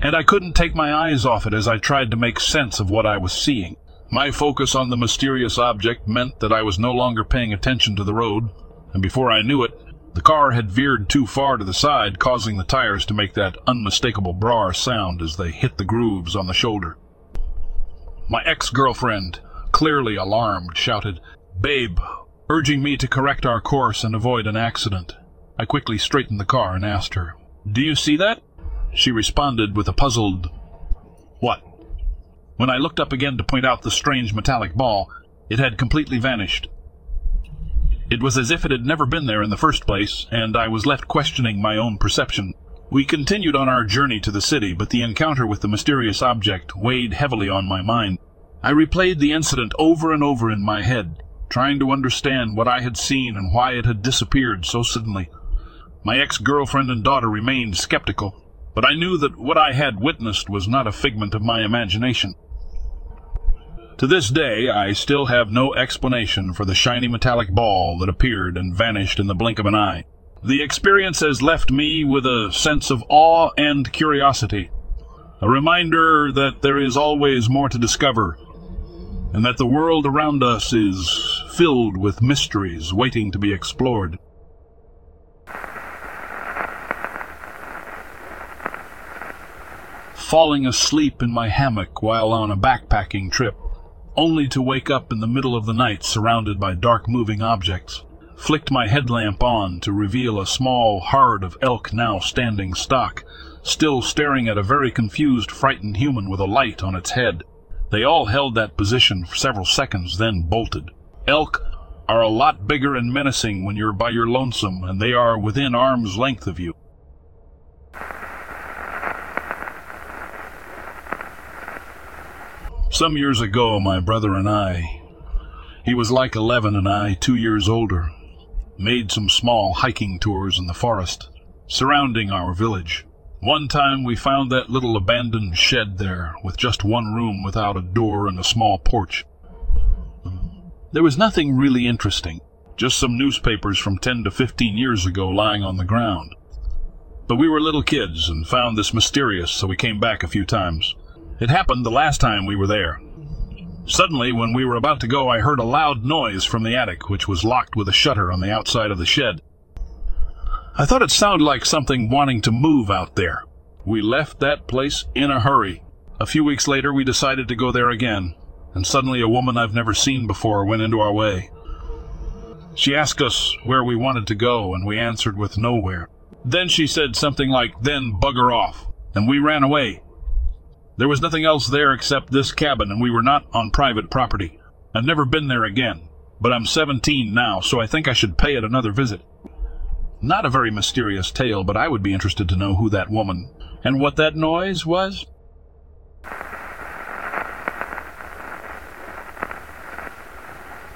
and 0.03 0.17
I 0.17 0.25
couldn't 0.25 0.55
take 0.55 0.75
my 0.75 0.93
eyes 0.93 1.25
off 1.25 1.47
it 1.47 1.55
as 1.55 1.69
I 1.69 1.79
tried 1.79 2.11
to 2.11 2.17
make 2.17 2.41
sense 2.41 2.81
of 2.81 2.91
what 2.91 3.07
I 3.07 3.19
was 3.19 3.33
seeing. 3.33 3.77
My 4.11 4.33
focus 4.33 4.75
on 4.75 4.91
the 4.91 4.97
mysterious 4.97 5.59
object 5.59 6.09
meant 6.09 6.41
that 6.41 6.53
I 6.53 6.63
was 6.63 6.79
no 6.79 6.93
longer 6.93 7.23
paying 7.23 7.53
attention 7.53 7.95
to 7.97 8.05
the 8.05 8.15
road, 8.15 8.49
and 8.93 9.03
before 9.03 9.31
I 9.31 9.43
knew 9.43 9.63
it, 9.63 9.79
the 10.15 10.21
car 10.21 10.53
had 10.53 10.71
veered 10.71 11.09
too 11.09 11.27
far 11.27 11.57
to 11.57 11.65
the 11.65 11.75
side, 11.75 12.19
causing 12.19 12.57
the 12.57 12.65
tires 12.65 13.05
to 13.07 13.15
make 13.15 13.35
that 13.35 13.57
unmistakable 13.67 14.35
brar 14.35 14.73
sound 14.73 15.23
as 15.23 15.37
they 15.37 15.51
hit 15.51 15.79
the 15.79 15.85
grooves 15.85 16.35
on 16.35 16.47
the 16.47 16.55
shoulder. 16.55 16.97
My 18.29 18.43
ex-girlfriend, 18.45 19.41
clearly 19.73 20.17
alarmed, 20.17 20.77
shouted, 20.77 21.21
Babe, 21.61 21.99
urging 22.51 22.83
me 22.83 22.97
to 22.97 23.09
correct 23.09 23.47
our 23.47 23.61
course 23.61 24.05
and 24.05 24.15
avoid 24.15 24.47
an 24.47 24.57
accident. 24.57 25.17
I 25.59 25.65
quickly 25.65 25.99
straightened 25.99 26.41
the 26.41 26.45
car 26.45 26.75
and 26.75 26.85
asked 26.85 27.15
her, 27.15 27.35
Do 27.71 27.81
you 27.81 27.95
see 27.95 28.17
that? 28.17 28.43
She 28.95 29.11
responded 29.11 29.77
with 29.77 29.89
a 29.89 29.93
puzzled, 29.93 30.49
What? 31.41 31.63
When 32.57 32.71
I 32.71 32.77
looked 32.77 33.01
up 33.01 33.13
again 33.13 33.39
to 33.39 33.45
point 33.45 33.65
out 33.65 33.83
the 33.83 33.91
strange 33.91 34.35
metallic 34.35 34.75
ball, 34.75 35.11
it 35.49 35.59
had 35.59 35.79
completely 35.79 36.19
vanished. 36.19 36.69
It 38.11 38.23
was 38.23 38.39
as 38.39 38.51
if 38.51 38.65
it 38.65 38.71
had 38.71 38.87
never 38.87 39.05
been 39.05 39.27
there 39.27 39.43
in 39.43 39.51
the 39.51 39.57
first 39.59 39.87
place, 39.87 40.27
and 40.31 40.57
I 40.57 40.67
was 40.67 40.87
left 40.87 41.09
questioning 41.09 41.61
my 41.61 41.77
own 41.77 41.99
perception. 41.99 42.55
We 42.91 43.05
continued 43.05 43.55
on 43.55 43.69
our 43.69 43.85
journey 43.85 44.19
to 44.21 44.31
the 44.31 44.41
city, 44.41 44.73
but 44.73 44.89
the 44.89 45.03
encounter 45.03 45.47
with 45.47 45.61
the 45.61 45.69
mysterious 45.69 46.23
object 46.23 46.75
weighed 46.75 47.13
heavily 47.13 47.51
on 47.51 47.69
my 47.69 47.83
mind. 47.83 48.19
I 48.63 48.73
replayed 48.73 49.19
the 49.19 49.33
incident 49.33 49.75
over 49.79 50.11
and 50.11 50.25
over 50.25 50.51
in 50.51 50.65
my 50.65 50.83
head, 50.83 51.23
trying 51.51 51.79
to 51.81 51.91
understand 51.91 52.57
what 52.57 52.67
I 52.67 52.81
had 52.81 52.97
seen 52.97 53.37
and 53.37 53.53
why 53.53 53.73
it 53.73 53.85
had 53.85 54.01
disappeared 54.01 54.65
so 54.65 54.83
suddenly. 54.83 55.29
My 56.03 56.19
ex-girlfriend 56.19 56.91
and 56.91 57.05
daughter 57.05 57.29
remained 57.29 57.77
skeptical, 57.77 58.43
but 58.75 58.87
I 58.87 58.95
knew 58.95 59.19
that 59.19 59.37
what 59.37 59.59
I 59.59 59.75
had 59.75 60.01
witnessed 60.01 60.49
was 60.49 60.67
not 60.67 60.87
a 60.87 60.93
figment 60.93 61.35
of 61.35 61.43
my 61.43 61.63
imagination. 61.63 62.35
To 63.99 64.07
this 64.07 64.29
day, 64.29 64.69
I 64.69 64.93
still 64.93 65.27
have 65.27 65.51
no 65.51 65.75
explanation 65.75 66.55
for 66.55 66.65
the 66.65 66.73
shiny 66.73 67.09
metallic 67.09 67.51
ball 67.51 67.99
that 67.99 68.09
appeared 68.09 68.57
and 68.57 68.73
vanished 68.73 69.19
in 69.19 69.27
the 69.27 69.35
blink 69.35 69.59
of 69.59 69.67
an 69.67 69.75
eye. 69.75 70.05
The 70.45 70.63
experience 70.63 71.19
has 71.19 71.43
left 71.43 71.73
me 71.73 72.05
with 72.05 72.25
a 72.25 72.53
sense 72.53 72.93
of 72.93 73.03
awe 73.09 73.51
and 73.59 73.93
curiosity. 73.93 74.71
A 75.41 75.49
reminder 75.49 76.31
that 76.31 76.63
there 76.63 76.79
is 76.79 76.97
always 76.97 77.51
more 77.51 77.69
to 77.69 77.77
discover, 77.77 78.39
and 79.33 79.45
that 79.45 79.57
the 79.57 79.67
world 79.67 80.07
around 80.07 80.45
us 80.45 80.73
is 80.73 81.43
filled 81.57 81.97
with 81.97 82.23
mysteries 82.23 82.95
waiting 82.95 83.33
to 83.33 83.39
be 83.41 83.53
explored. 83.53 84.17
Falling 90.15 90.67
asleep 90.67 91.21
in 91.21 91.33
my 91.33 91.49
hammock 91.49 92.01
while 92.01 92.33
on 92.33 92.53
a 92.53 92.57
backpacking 92.57 93.33
trip, 93.33 93.57
only 94.19 94.49
to 94.49 94.61
wake 94.61 94.91
up 94.91 95.13
in 95.13 95.21
the 95.21 95.27
middle 95.27 95.57
of 95.57 95.65
the 95.65 95.73
night 95.73 96.03
surrounded 96.03 96.59
by 96.61 96.75
dark 96.75 97.09
moving 97.09 97.41
objects 97.41 98.03
flicked 98.39 98.71
my 98.71 98.87
headlamp 98.87 99.43
on 99.43 99.81
to 99.81 99.93
reveal 99.93 100.41
a 100.41 100.47
small 100.47 101.01
herd 101.01 101.43
of 101.43 101.57
elk 101.61 101.93
now 101.93 102.19
standing 102.21 102.73
stock, 102.73 103.25
still 103.63 104.01
staring 104.01 104.49
at 104.49 104.57
a 104.57 104.63
very 104.63 104.91
confused, 104.91 105.51
frightened 105.51 105.97
human 105.97 106.31
with 106.31 106.41
a 106.41 106.45
light 106.45 106.83
on 106.83 106.95
its 106.95 107.11
head. 107.11 107.43
They 107.91 108.05
all 108.05 108.27
held 108.27 108.55
that 108.55 108.77
position 108.77 109.25
for 109.25 109.35
several 109.35 109.67
seconds, 109.67 110.19
then 110.19 110.43
bolted. 110.49 110.91
Elk 111.27 111.61
are 112.09 112.23
a 112.23 112.29
lot 112.29 112.67
bigger 112.67 112.95
and 112.95 113.13
menacing 113.13 113.65
when 113.65 113.77
you're 113.77 113.93
by 113.93 114.11
your 114.11 114.29
lonesome, 114.29 114.85
and 114.85 115.01
they 115.01 115.13
are 115.13 115.39
within 115.39 115.75
arm's 115.75 116.17
length 116.17 116.47
of 116.47 116.61
you. 116.61 116.75
Some 122.91 123.17
years 123.17 123.41
ago, 123.41 123.79
my 123.79 124.01
brother 124.01 124.35
and 124.35 124.49
I, 124.49 125.03
he 125.85 125.95
was 125.95 126.11
like 126.11 126.35
11 126.35 126.75
and 126.75 126.89
I 126.89 127.15
two 127.15 127.35
years 127.35 127.69
older, 127.69 128.11
made 128.79 129.13
some 129.13 129.29
small 129.29 129.75
hiking 129.75 130.19
tours 130.19 130.59
in 130.59 130.67
the 130.67 130.75
forest 130.75 131.29
surrounding 131.69 132.31
our 132.31 132.55
village. 132.55 133.07
One 133.41 133.69
time 133.69 134.03
we 134.03 134.17
found 134.17 134.51
that 134.51 134.71
little 134.71 134.97
abandoned 134.97 135.59
shed 135.59 135.99
there, 135.99 136.35
with 136.43 136.57
just 136.57 136.83
one 136.83 137.15
room 137.15 137.43
without 137.45 137.77
a 137.77 137.83
door 137.83 138.27
and 138.27 138.39
a 138.39 138.45
small 138.45 138.79
porch. 138.79 139.25
There 140.93 141.03
was 141.03 141.19
nothing 141.19 141.57
really 141.57 141.87
interesting, 141.87 142.41
just 142.77 142.99
some 142.99 143.19
newspapers 143.19 143.79
from 143.79 143.99
10 143.99 144.25
to 144.25 144.31
15 144.31 144.79
years 144.79 145.05
ago 145.05 145.29
lying 145.29 145.63
on 145.63 145.77
the 145.77 145.85
ground. 145.85 146.35
But 147.29 147.37
we 147.37 147.49
were 147.49 147.61
little 147.61 147.83
kids 147.83 148.31
and 148.31 148.49
found 148.49 148.79
this 148.79 148.95
mysterious, 148.95 149.51
so 149.51 149.67
we 149.67 149.77
came 149.77 150.01
back 150.01 150.23
a 150.23 150.29
few 150.29 150.47
times. 150.47 150.97
It 151.41 151.51
happened 151.51 151.87
the 151.87 151.91
last 151.91 152.21
time 152.21 152.47
we 152.47 152.57
were 152.57 152.67
there. 152.67 153.01
Suddenly, 153.87 154.33
when 154.33 154.53
we 154.53 154.65
were 154.65 154.75
about 154.75 155.01
to 155.01 155.07
go, 155.07 155.29
I 155.29 155.39
heard 155.39 155.61
a 155.61 155.65
loud 155.65 156.05
noise 156.05 156.45
from 156.45 156.63
the 156.63 156.77
attic, 156.77 157.09
which 157.09 157.29
was 157.29 157.45
locked 157.45 157.77
with 157.77 157.89
a 157.89 157.93
shutter 157.93 158.33
on 158.33 158.41
the 158.41 158.53
outside 158.53 158.91
of 158.91 158.99
the 158.99 159.07
shed. 159.07 159.41
I 160.77 160.85
thought 160.85 161.03
it 161.03 161.11
sounded 161.11 161.45
like 161.45 161.65
something 161.65 162.11
wanting 162.11 162.43
to 162.43 162.53
move 162.53 162.91
out 162.91 163.17
there. 163.17 163.45
We 163.85 164.03
left 164.03 164.41
that 164.41 164.67
place 164.67 165.05
in 165.15 165.31
a 165.31 165.41
hurry. 165.41 165.83
A 166.21 166.27
few 166.27 166.45
weeks 166.45 166.69
later, 166.69 166.93
we 166.93 167.05
decided 167.05 167.49
to 167.49 167.57
go 167.57 167.71
there 167.71 167.91
again, 167.91 168.35
and 168.75 168.87
suddenly 168.87 169.21
a 169.21 169.29
woman 169.29 169.57
I've 169.57 169.75
never 169.75 169.95
seen 169.95 170.27
before 170.27 170.65
went 170.65 170.83
into 170.83 171.01
our 171.01 171.13
way. 171.13 171.51
She 172.75 172.95
asked 172.95 173.23
us 173.23 173.57
where 173.65 173.83
we 173.83 173.97
wanted 173.97 174.27
to 174.27 174.35
go, 174.35 174.75
and 174.75 174.85
we 174.87 174.99
answered 174.99 175.39
with 175.39 175.57
nowhere. 175.57 176.09
Then 176.45 176.69
she 176.69 176.87
said 176.87 177.17
something 177.17 177.49
like, 177.49 177.81
then 177.81 178.19
bugger 178.21 178.55
off, 178.55 178.87
and 179.15 179.29
we 179.29 179.39
ran 179.39 179.63
away. 179.63 180.03
There 180.99 181.09
was 181.09 181.23
nothing 181.23 181.45
else 181.45 181.69
there 181.69 181.93
except 181.93 182.33
this 182.33 182.51
cabin, 182.51 182.91
and 182.91 183.01
we 183.01 183.09
were 183.09 183.23
not 183.23 183.47
on 183.53 183.71
private 183.71 184.11
property. 184.11 184.59
I've 184.93 185.05
never 185.05 185.25
been 185.25 185.47
there 185.47 185.63
again, 185.63 186.09
but 186.41 186.53
I'm 186.53 186.67
17 186.67 187.33
now, 187.33 187.61
so 187.61 187.81
I 187.81 187.87
think 187.87 188.09
I 188.09 188.13
should 188.13 188.37
pay 188.37 188.57
it 188.57 188.65
another 188.65 188.91
visit. 188.91 189.21
Not 190.21 190.45
a 190.45 190.51
very 190.51 190.73
mysterious 190.73 191.31
tale, 191.31 191.63
but 191.63 191.77
I 191.77 191.87
would 191.87 192.03
be 192.03 192.13
interested 192.13 192.49
to 192.49 192.57
know 192.57 192.75
who 192.75 192.91
that 192.91 193.11
woman 193.11 193.49
and 193.85 194.01
what 194.01 194.17
that 194.17 194.35
noise 194.35 194.85
was. 194.85 195.25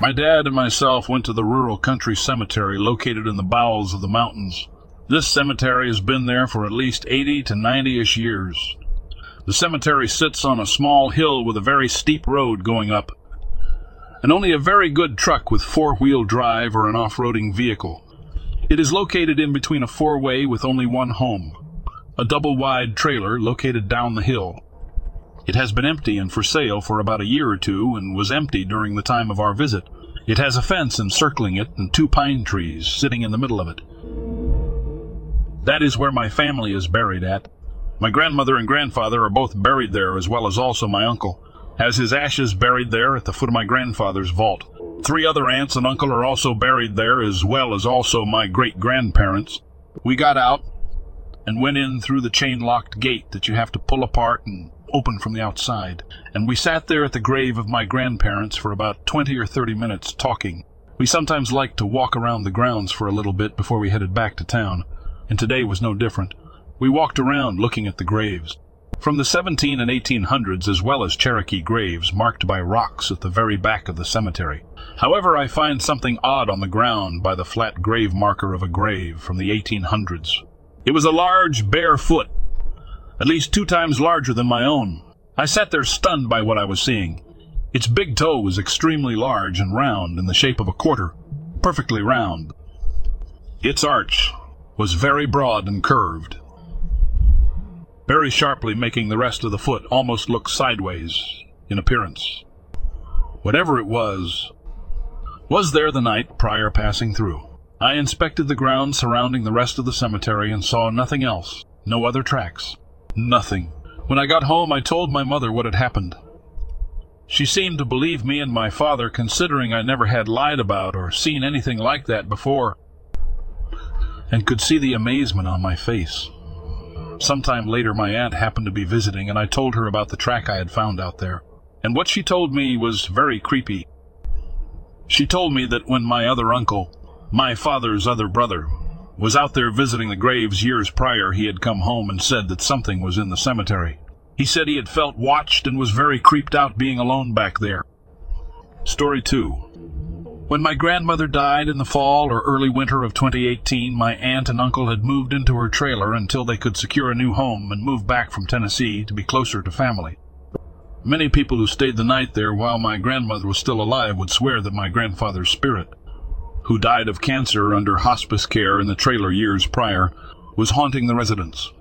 My 0.00 0.10
dad 0.10 0.46
and 0.48 0.56
myself 0.56 1.08
went 1.08 1.24
to 1.26 1.32
the 1.32 1.44
rural 1.44 1.78
country 1.78 2.16
cemetery 2.16 2.76
located 2.76 3.28
in 3.28 3.36
the 3.36 3.44
bowels 3.44 3.94
of 3.94 4.00
the 4.00 4.08
mountains. 4.08 4.66
This 5.08 5.28
cemetery 5.28 5.86
has 5.86 6.00
been 6.00 6.26
there 6.26 6.48
for 6.48 6.66
at 6.66 6.72
least 6.72 7.06
80 7.06 7.44
to 7.44 7.54
90 7.54 8.00
ish 8.00 8.16
years. 8.16 8.76
The 9.44 9.52
cemetery 9.52 10.07
sits 10.07 10.44
on 10.44 10.61
a 10.61 10.66
small 10.66 11.11
hill 11.11 11.44
with 11.44 11.57
a 11.57 11.61
very 11.61 11.88
steep 11.88 12.28
road 12.28 12.62
going 12.62 12.92
up, 12.92 13.11
and 14.22 14.31
only 14.31 14.52
a 14.52 14.59
very 14.59 14.88
good 14.88 15.18
truck 15.18 15.50
with 15.50 15.62
four 15.62 15.96
wheel 15.96 16.22
drive 16.22 16.76
or 16.76 16.88
an 16.88 16.94
off 16.94 17.16
roading 17.16 17.52
vehicle. 17.52 18.05
It 18.70 18.78
is 18.78 18.92
located 18.92 19.40
in 19.40 19.52
between 19.52 19.83
a 19.83 19.88
four 19.88 20.20
way 20.20 20.46
with 20.46 20.64
only 20.64 20.87
one 20.87 21.11
home, 21.11 21.57
a 22.16 22.24
double 22.24 22.57
wide 22.57 22.96
trailer 22.96 23.40
located 23.40 23.88
down 23.88 24.14
the 24.14 24.22
hill. 24.22 24.61
It 25.44 25.57
has 25.57 25.72
been 25.72 25.85
empty 25.85 26.18
and 26.18 26.33
for 26.33 26.44
sale 26.44 26.81
for 26.81 27.00
about 27.00 27.20
a 27.20 27.26
year 27.26 27.50
or 27.50 27.57
two 27.57 27.96
and 27.96 28.14
was 28.14 28.31
empty 28.31 28.64
during 28.64 28.94
the 28.94 29.02
time 29.02 29.28
of 29.28 29.40
our 29.40 29.55
visit. 29.55 29.83
It 30.24 30.38
has 30.38 30.57
a 30.57 30.62
fence 30.62 31.00
encircling 31.00 31.57
it 31.57 31.68
and 31.76 31.92
two 31.92 32.07
pine 32.07 32.44
trees 32.44 32.87
sitting 32.87 33.22
in 33.22 33.33
the 33.33 33.38
middle 33.38 33.61
of 33.61 33.66
it. 33.66 33.81
That 35.64 35.83
is 35.83 35.98
where 35.98 36.12
my 36.12 36.28
family 36.28 36.72
is 36.72 36.87
buried 36.87 37.24
at. 37.24 37.48
My 38.02 38.10
grandmother 38.10 38.56
and 38.56 38.66
grandfather 38.66 39.22
are 39.22 39.30
both 39.30 39.52
buried 39.54 39.92
there, 39.92 40.18
as 40.18 40.28
well 40.28 40.48
as 40.48 40.58
also 40.58 40.88
my 40.88 41.04
uncle, 41.04 41.40
has 41.78 41.98
his 41.98 42.12
ashes 42.12 42.52
buried 42.52 42.90
there 42.90 43.14
at 43.14 43.26
the 43.26 43.32
foot 43.32 43.48
of 43.48 43.52
my 43.52 43.62
grandfather's 43.62 44.30
vault. 44.30 44.64
Three 45.04 45.24
other 45.24 45.48
aunts 45.48 45.76
and 45.76 45.86
uncle 45.86 46.12
are 46.12 46.24
also 46.24 46.52
buried 46.52 46.96
there, 46.96 47.22
as 47.22 47.44
well 47.44 47.72
as 47.72 47.86
also 47.86 48.24
my 48.24 48.48
great 48.48 48.80
grandparents. 48.80 49.60
We 50.02 50.16
got 50.16 50.36
out 50.36 50.64
and 51.46 51.62
went 51.62 51.76
in 51.76 52.00
through 52.00 52.22
the 52.22 52.28
chain 52.28 52.58
locked 52.58 52.98
gate 52.98 53.30
that 53.30 53.46
you 53.46 53.54
have 53.54 53.70
to 53.70 53.78
pull 53.78 54.02
apart 54.02 54.44
and 54.46 54.72
open 54.92 55.20
from 55.20 55.32
the 55.32 55.40
outside, 55.40 56.02
and 56.34 56.48
we 56.48 56.56
sat 56.56 56.88
there 56.88 57.04
at 57.04 57.12
the 57.12 57.20
grave 57.20 57.56
of 57.56 57.68
my 57.68 57.84
grandparents 57.84 58.56
for 58.56 58.72
about 58.72 59.06
twenty 59.06 59.38
or 59.38 59.46
thirty 59.46 59.74
minutes 59.74 60.12
talking. 60.12 60.64
We 60.98 61.06
sometimes 61.06 61.52
liked 61.52 61.76
to 61.76 61.86
walk 61.86 62.16
around 62.16 62.42
the 62.42 62.50
grounds 62.50 62.90
for 62.90 63.06
a 63.06 63.12
little 63.12 63.32
bit 63.32 63.56
before 63.56 63.78
we 63.78 63.90
headed 63.90 64.12
back 64.12 64.34
to 64.38 64.44
town, 64.44 64.82
and 65.30 65.38
today 65.38 65.62
was 65.62 65.80
no 65.80 65.94
different. 65.94 66.34
We 66.83 66.88
walked 66.88 67.21
around 67.21 67.61
looking 67.61 67.87
at 67.87 67.99
the 67.99 68.05
graves. 68.05 68.59
From 68.99 69.16
the 69.16 69.25
17 69.25 69.79
and 69.79 69.88
1800s, 69.88 70.66
as 70.66 70.83
well 70.83 71.05
as 71.05 71.14
Cherokee 71.14 71.62
graves 71.62 72.12
marked 72.12 72.45
by 72.45 72.61
rocks 72.61 73.12
at 73.12 73.21
the 73.21 73.29
very 73.29 73.57
back 73.57 73.88
of 73.88 73.95
the 73.95 74.05
cemetery. 74.05 74.64
However, 74.97 75.37
I 75.37 75.47
find 75.47 75.81
something 75.81 76.18
odd 76.25 76.51
on 76.51 76.59
the 76.59 76.66
ground 76.66 77.23
by 77.23 77.37
the 77.37 77.45
flat 77.45 77.83
grave 77.83 78.12
marker 78.12 78.53
of 78.53 78.64
a 78.64 78.68
grave 78.68 79.21
from 79.21 79.37
the 79.37 79.51
1800s. 79.51 80.33
It 80.85 80.90
was 80.90 81.05
a 81.05 81.12
large, 81.12 81.71
bare 81.71 81.97
foot, 81.97 82.29
at 83.21 83.29
least 83.29 83.55
two 83.55 83.64
times 83.64 84.01
larger 84.01 84.35
than 84.35 84.49
my 84.49 84.64
own. 84.64 85.05
I 85.38 85.45
sat 85.45 85.71
there 85.71 85.85
stunned 85.85 86.29
by 86.29 86.42
what 86.42 86.59
I 86.59 86.64
was 86.64 86.83
seeing. 86.83 87.23
Its 87.73 87.87
big 87.87 88.16
toe 88.16 88.40
was 88.40 88.59
extremely 88.59 89.14
large 89.14 89.61
and 89.61 89.73
round 89.73 90.18
in 90.18 90.27
the 90.27 90.35
shape 90.35 90.59
of 90.59 90.66
a 90.66 90.73
quarter, 90.73 91.14
perfectly 91.62 92.03
round. 92.03 92.53
Its 93.62 93.85
arch 93.85 94.33
was 94.77 94.95
very 94.95 95.27
broad 95.27 95.68
and 95.68 95.81
curved, 95.85 96.38
very 98.12 98.29
sharply 98.29 98.75
making 98.75 99.09
the 99.09 99.16
rest 99.16 99.42
of 99.42 99.51
the 99.51 99.59
foot 99.59 99.87
almost 99.87 100.29
look 100.29 100.46
sideways 100.46 101.25
in 101.70 101.79
appearance. 101.79 102.44
Whatever 103.40 103.79
it 103.79 103.87
was, 103.87 104.53
was 105.48 105.72
there 105.72 105.90
the 105.90 106.03
night 106.03 106.37
prior 106.37 106.68
passing 106.68 107.14
through. 107.14 107.40
I 107.81 107.94
inspected 107.94 108.48
the 108.48 108.55
ground 108.55 108.94
surrounding 108.94 109.44
the 109.44 109.51
rest 109.51 109.79
of 109.79 109.87
the 109.87 109.94
cemetery 109.94 110.53
and 110.53 110.62
saw 110.62 110.90
nothing 110.90 111.25
else, 111.25 111.64
no 111.87 112.05
other 112.05 112.22
tracks, 112.22 112.77
nothing. 113.16 113.72
When 114.09 114.18
I 114.18 114.27
got 114.27 114.42
home, 114.42 114.72
I 114.72 114.81
told 114.81 115.11
my 115.11 115.25
mother 115.25 115.51
what 115.51 115.64
had 115.64 115.75
happened. 115.75 116.14
She 117.27 117.46
seemed 117.46 117.79
to 117.79 117.87
believe 117.87 118.27
me 118.27 118.40
and 118.40 118.53
my 118.53 118.68
father, 118.68 119.09
considering 119.09 119.72
I 119.72 119.81
never 119.81 120.05
had 120.05 120.29
lied 120.29 120.61
about 120.61 120.94
or 120.94 121.11
seen 121.11 121.42
anything 121.42 121.79
like 121.79 122.05
that 122.09 122.29
before, 122.29 122.77
and 124.31 124.46
could 124.46 124.61
see 124.61 124.77
the 124.77 124.92
amazement 124.92 125.48
on 125.48 125.62
my 125.62 125.77
face. 125.77 126.29
Sometime 127.22 127.68
later, 127.68 127.94
my 127.94 128.11
aunt 128.11 128.35
happened 128.35 128.66
to 128.66 128.72
be 128.72 128.82
visiting, 128.82 129.30
and 129.30 129.38
I 129.38 129.46
told 129.46 129.76
her 129.76 129.87
about 129.87 130.08
the 130.08 130.16
track 130.16 130.48
I 130.48 130.56
had 130.56 130.72
found 130.72 131.00
out 131.00 131.18
there. 131.18 131.44
And 131.85 131.94
what 131.94 132.08
she 132.08 132.20
told 132.20 132.52
me 132.52 132.76
was 132.76 133.06
very 133.06 133.38
creepy. 133.38 133.87
She 135.06 135.24
told 135.24 135.54
me 135.54 135.64
that 135.66 135.87
when 135.87 136.02
my 136.02 136.26
other 136.26 136.52
uncle, 136.52 136.90
my 137.30 137.54
father's 137.54 138.08
other 138.08 138.26
brother, 138.26 138.66
was 139.16 139.37
out 139.37 139.54
there 139.54 139.70
visiting 139.70 140.08
the 140.08 140.16
graves 140.16 140.64
years 140.64 140.90
prior, 140.90 141.30
he 141.30 141.46
had 141.46 141.61
come 141.61 141.82
home 141.82 142.11
and 142.11 142.20
said 142.20 142.48
that 142.48 142.61
something 142.61 143.00
was 143.00 143.18
in 143.18 143.28
the 143.28 143.37
cemetery. 143.37 144.00
He 144.37 144.44
said 144.44 144.66
he 144.66 144.74
had 144.74 144.88
felt 144.88 145.16
watched 145.16 145.68
and 145.68 145.78
was 145.78 145.92
very 145.92 146.18
creeped 146.18 146.56
out 146.56 146.76
being 146.76 146.98
alone 146.98 147.35
back 147.35 147.61
there. 147.61 147.85
Story 148.82 149.22
2 149.22 149.71
when 150.52 150.60
my 150.60 150.74
grandmother 150.74 151.26
died 151.26 151.66
in 151.66 151.78
the 151.78 151.84
fall 151.86 152.30
or 152.30 152.42
early 152.42 152.68
winter 152.68 153.02
of 153.04 153.14
2018, 153.14 153.94
my 153.94 154.16
aunt 154.16 154.50
and 154.50 154.60
uncle 154.60 154.90
had 154.90 155.02
moved 155.02 155.32
into 155.32 155.54
her 155.56 155.70
trailer 155.70 156.12
until 156.12 156.44
they 156.44 156.58
could 156.58 156.76
secure 156.76 157.10
a 157.10 157.14
new 157.14 157.32
home 157.32 157.72
and 157.72 157.82
move 157.82 158.06
back 158.06 158.30
from 158.30 158.46
Tennessee 158.46 159.02
to 159.02 159.14
be 159.14 159.24
closer 159.24 159.62
to 159.62 159.70
family. 159.70 160.18
Many 161.06 161.30
people 161.30 161.56
who 161.56 161.66
stayed 161.66 161.96
the 161.96 162.04
night 162.04 162.34
there 162.34 162.52
while 162.52 162.78
my 162.78 162.98
grandmother 162.98 163.46
was 163.46 163.56
still 163.56 163.80
alive 163.80 164.18
would 164.18 164.28
swear 164.28 164.60
that 164.60 164.74
my 164.74 164.90
grandfather's 164.90 165.48
spirit, 165.48 165.88
who 166.64 166.78
died 166.78 167.08
of 167.08 167.22
cancer 167.22 167.74
under 167.74 167.96
hospice 167.96 168.44
care 168.44 168.78
in 168.78 168.88
the 168.88 168.94
trailer 168.94 169.32
years 169.32 169.64
prior, 169.64 170.12
was 170.54 170.72
haunting 170.72 171.06
the 171.06 171.16
residence. 171.16 171.72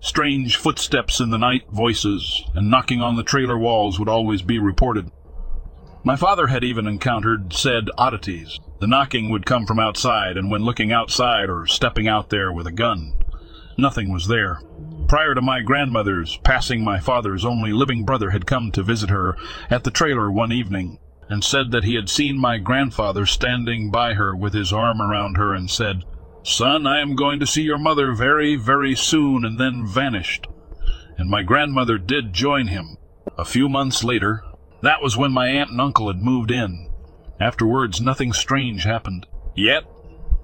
Strange 0.00 0.56
footsteps 0.56 1.20
in 1.20 1.30
the 1.30 1.38
night, 1.38 1.62
voices, 1.70 2.42
and 2.56 2.68
knocking 2.68 3.00
on 3.00 3.14
the 3.14 3.22
trailer 3.22 3.56
walls 3.56 4.00
would 4.00 4.08
always 4.08 4.42
be 4.42 4.58
reported. 4.58 5.08
My 6.06 6.16
father 6.16 6.48
had 6.48 6.62
even 6.62 6.86
encountered 6.86 7.54
said 7.54 7.88
oddities. 7.96 8.60
The 8.78 8.86
knocking 8.86 9.30
would 9.30 9.46
come 9.46 9.64
from 9.64 9.78
outside, 9.78 10.36
and 10.36 10.50
when 10.50 10.62
looking 10.62 10.92
outside 10.92 11.48
or 11.48 11.66
stepping 11.66 12.06
out 12.06 12.28
there 12.28 12.52
with 12.52 12.66
a 12.66 12.72
gun, 12.72 13.14
nothing 13.78 14.12
was 14.12 14.28
there. 14.28 14.60
Prior 15.08 15.34
to 15.34 15.40
my 15.40 15.62
grandmother's 15.62 16.36
passing, 16.44 16.84
my 16.84 17.00
father's 17.00 17.42
only 17.42 17.72
living 17.72 18.04
brother 18.04 18.30
had 18.30 18.46
come 18.46 18.70
to 18.72 18.82
visit 18.82 19.08
her 19.08 19.34
at 19.70 19.84
the 19.84 19.90
trailer 19.90 20.30
one 20.30 20.52
evening 20.52 20.98
and 21.30 21.42
said 21.42 21.70
that 21.70 21.84
he 21.84 21.94
had 21.94 22.10
seen 22.10 22.38
my 22.38 22.58
grandfather 22.58 23.24
standing 23.24 23.90
by 23.90 24.12
her 24.12 24.36
with 24.36 24.52
his 24.52 24.74
arm 24.74 25.00
around 25.00 25.38
her 25.38 25.54
and 25.54 25.70
said, 25.70 26.04
Son, 26.42 26.86
I 26.86 27.00
am 27.00 27.16
going 27.16 27.40
to 27.40 27.46
see 27.46 27.62
your 27.62 27.78
mother 27.78 28.12
very, 28.12 28.56
very 28.56 28.94
soon, 28.94 29.42
and 29.42 29.58
then 29.58 29.86
vanished. 29.86 30.46
And 31.16 31.30
my 31.30 31.42
grandmother 31.42 31.96
did 31.96 32.34
join 32.34 32.66
him. 32.66 32.98
A 33.38 33.44
few 33.46 33.70
months 33.70 34.04
later, 34.04 34.44
that 34.84 35.02
was 35.02 35.16
when 35.16 35.32
my 35.32 35.48
aunt 35.48 35.70
and 35.70 35.80
uncle 35.80 36.08
had 36.08 36.22
moved 36.22 36.50
in. 36.50 36.90
Afterwards, 37.40 38.00
nothing 38.00 38.32
strange 38.32 38.84
happened. 38.84 39.26
Yet, 39.56 39.84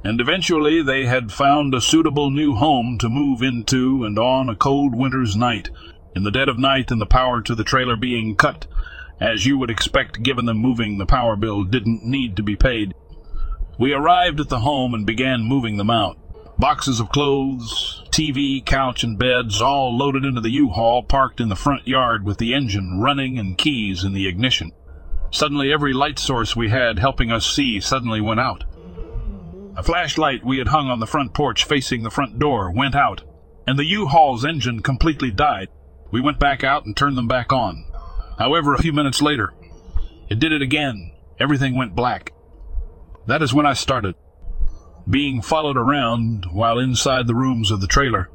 and 0.03 0.21
eventually 0.21 0.83
they 0.83 1.07
had 1.07 1.33
found 1.33 1.75
a 1.75 1.81
suitable 1.81 2.31
new 2.31 2.55
home 2.55 2.97
to 2.99 3.09
move 3.09 3.43
into, 3.43 4.05
and 4.05 4.19
on 4.19 4.49
a 4.49 4.57
cold 4.57 4.95
winter's 4.95 5.37
night, 5.37 5.71
in 6.17 6.25
the 6.25 6.31
dead 6.31 6.49
of 6.49 6.59
night 6.59 6.91
and 6.91 7.01
the 7.01 7.07
power 7.07 7.43
to 7.43 7.55
the 7.55 7.65
trailer 7.65 7.97
being 7.97 8.35
cut, 8.35 8.67
as 9.21 9.45
you 9.45 9.59
would 9.59 9.71
expect 9.71 10.23
given 10.23 10.47
them 10.47 10.57
moving 10.57 10.99
the 10.99 11.07
power 11.07 11.37
bill 11.37 11.65
didn't 11.65 12.05
need 12.05 12.37
to 12.37 12.43
be 12.43 12.57
paid. 12.57 12.95
We 13.79 13.93
arrived 13.93 14.41
at 14.41 14.49
the 14.49 14.61
home 14.61 14.95
and 14.95 15.07
began 15.07 15.43
moving 15.43 15.77
them 15.77 15.91
out. 15.91 16.19
Boxes 16.59 17.01
of 17.01 17.11
clothes, 17.11 18.00
TV, 18.11 18.65
couch, 18.65 19.05
and 19.05 19.19
beds, 19.19 19.63
all 19.63 19.97
loaded 19.97 20.25
into 20.25 20.41
the 20.41 20.51
U-Haul 20.51 21.03
parked 21.03 21.41
in 21.41 21.49
the 21.49 21.57
front 21.57 21.87
yard 21.87 22.25
with 22.25 22.39
the 22.39 22.55
engine 22.55 23.01
running 23.01 23.39
and 23.39 23.57
keys 23.57 24.05
in 24.05 24.13
the 24.13 24.27
ignition. 24.27 24.73
Suddenly 25.31 25.73
every 25.73 25.93
light 25.93 26.19
source 26.19 26.57
we 26.57 26.71
had 26.71 26.99
helping 26.99 27.31
us 27.31 27.47
see 27.47 27.81
suddenly 27.81 28.21
went 28.21 28.41
out. 28.41 28.65
A 29.77 29.83
flashlight 29.83 30.45
we 30.45 30.59
had 30.59 30.69
hung 30.69 30.89
on 30.89 30.99
the 30.99 31.07
front 31.07 31.33
porch 31.33 31.65
facing 31.65 32.03
the 32.03 32.11
front 32.11 32.39
door 32.39 32.71
went 32.71 32.97
out, 32.97 33.23
and 33.67 33.79
the 33.79 33.85
U-Haul's 33.85 34.45
engine 34.45 34.81
completely 34.81 35.31
died. 35.31 35.69
We 36.11 36.21
went 36.21 36.41
back 36.41 36.65
out 36.65 36.85
and 36.85 36.97
turned 36.97 37.17
them 37.17 37.29
back 37.29 37.53
on. 37.53 37.85
However, 38.39 38.75
a 38.75 38.83
few 38.83 38.93
minutes 38.93 39.23
later, 39.23 39.55
it 40.29 40.39
did 40.41 40.53
it 40.53 40.63
again. 40.63 41.13
Everything 41.39 41.77
went 41.77 41.95
black. 41.95 42.33
That 43.27 43.43
is 43.43 43.55
when 43.55 43.67
I 43.67 43.75
started, 43.75 44.17
being 45.11 45.43
followed 45.43 45.77
around 45.77 46.47
while 46.53 46.79
inside 46.79 47.27
the 47.27 47.35
rooms 47.35 47.71
of 47.71 47.81
the 47.81 47.87
trailer. 47.87 48.31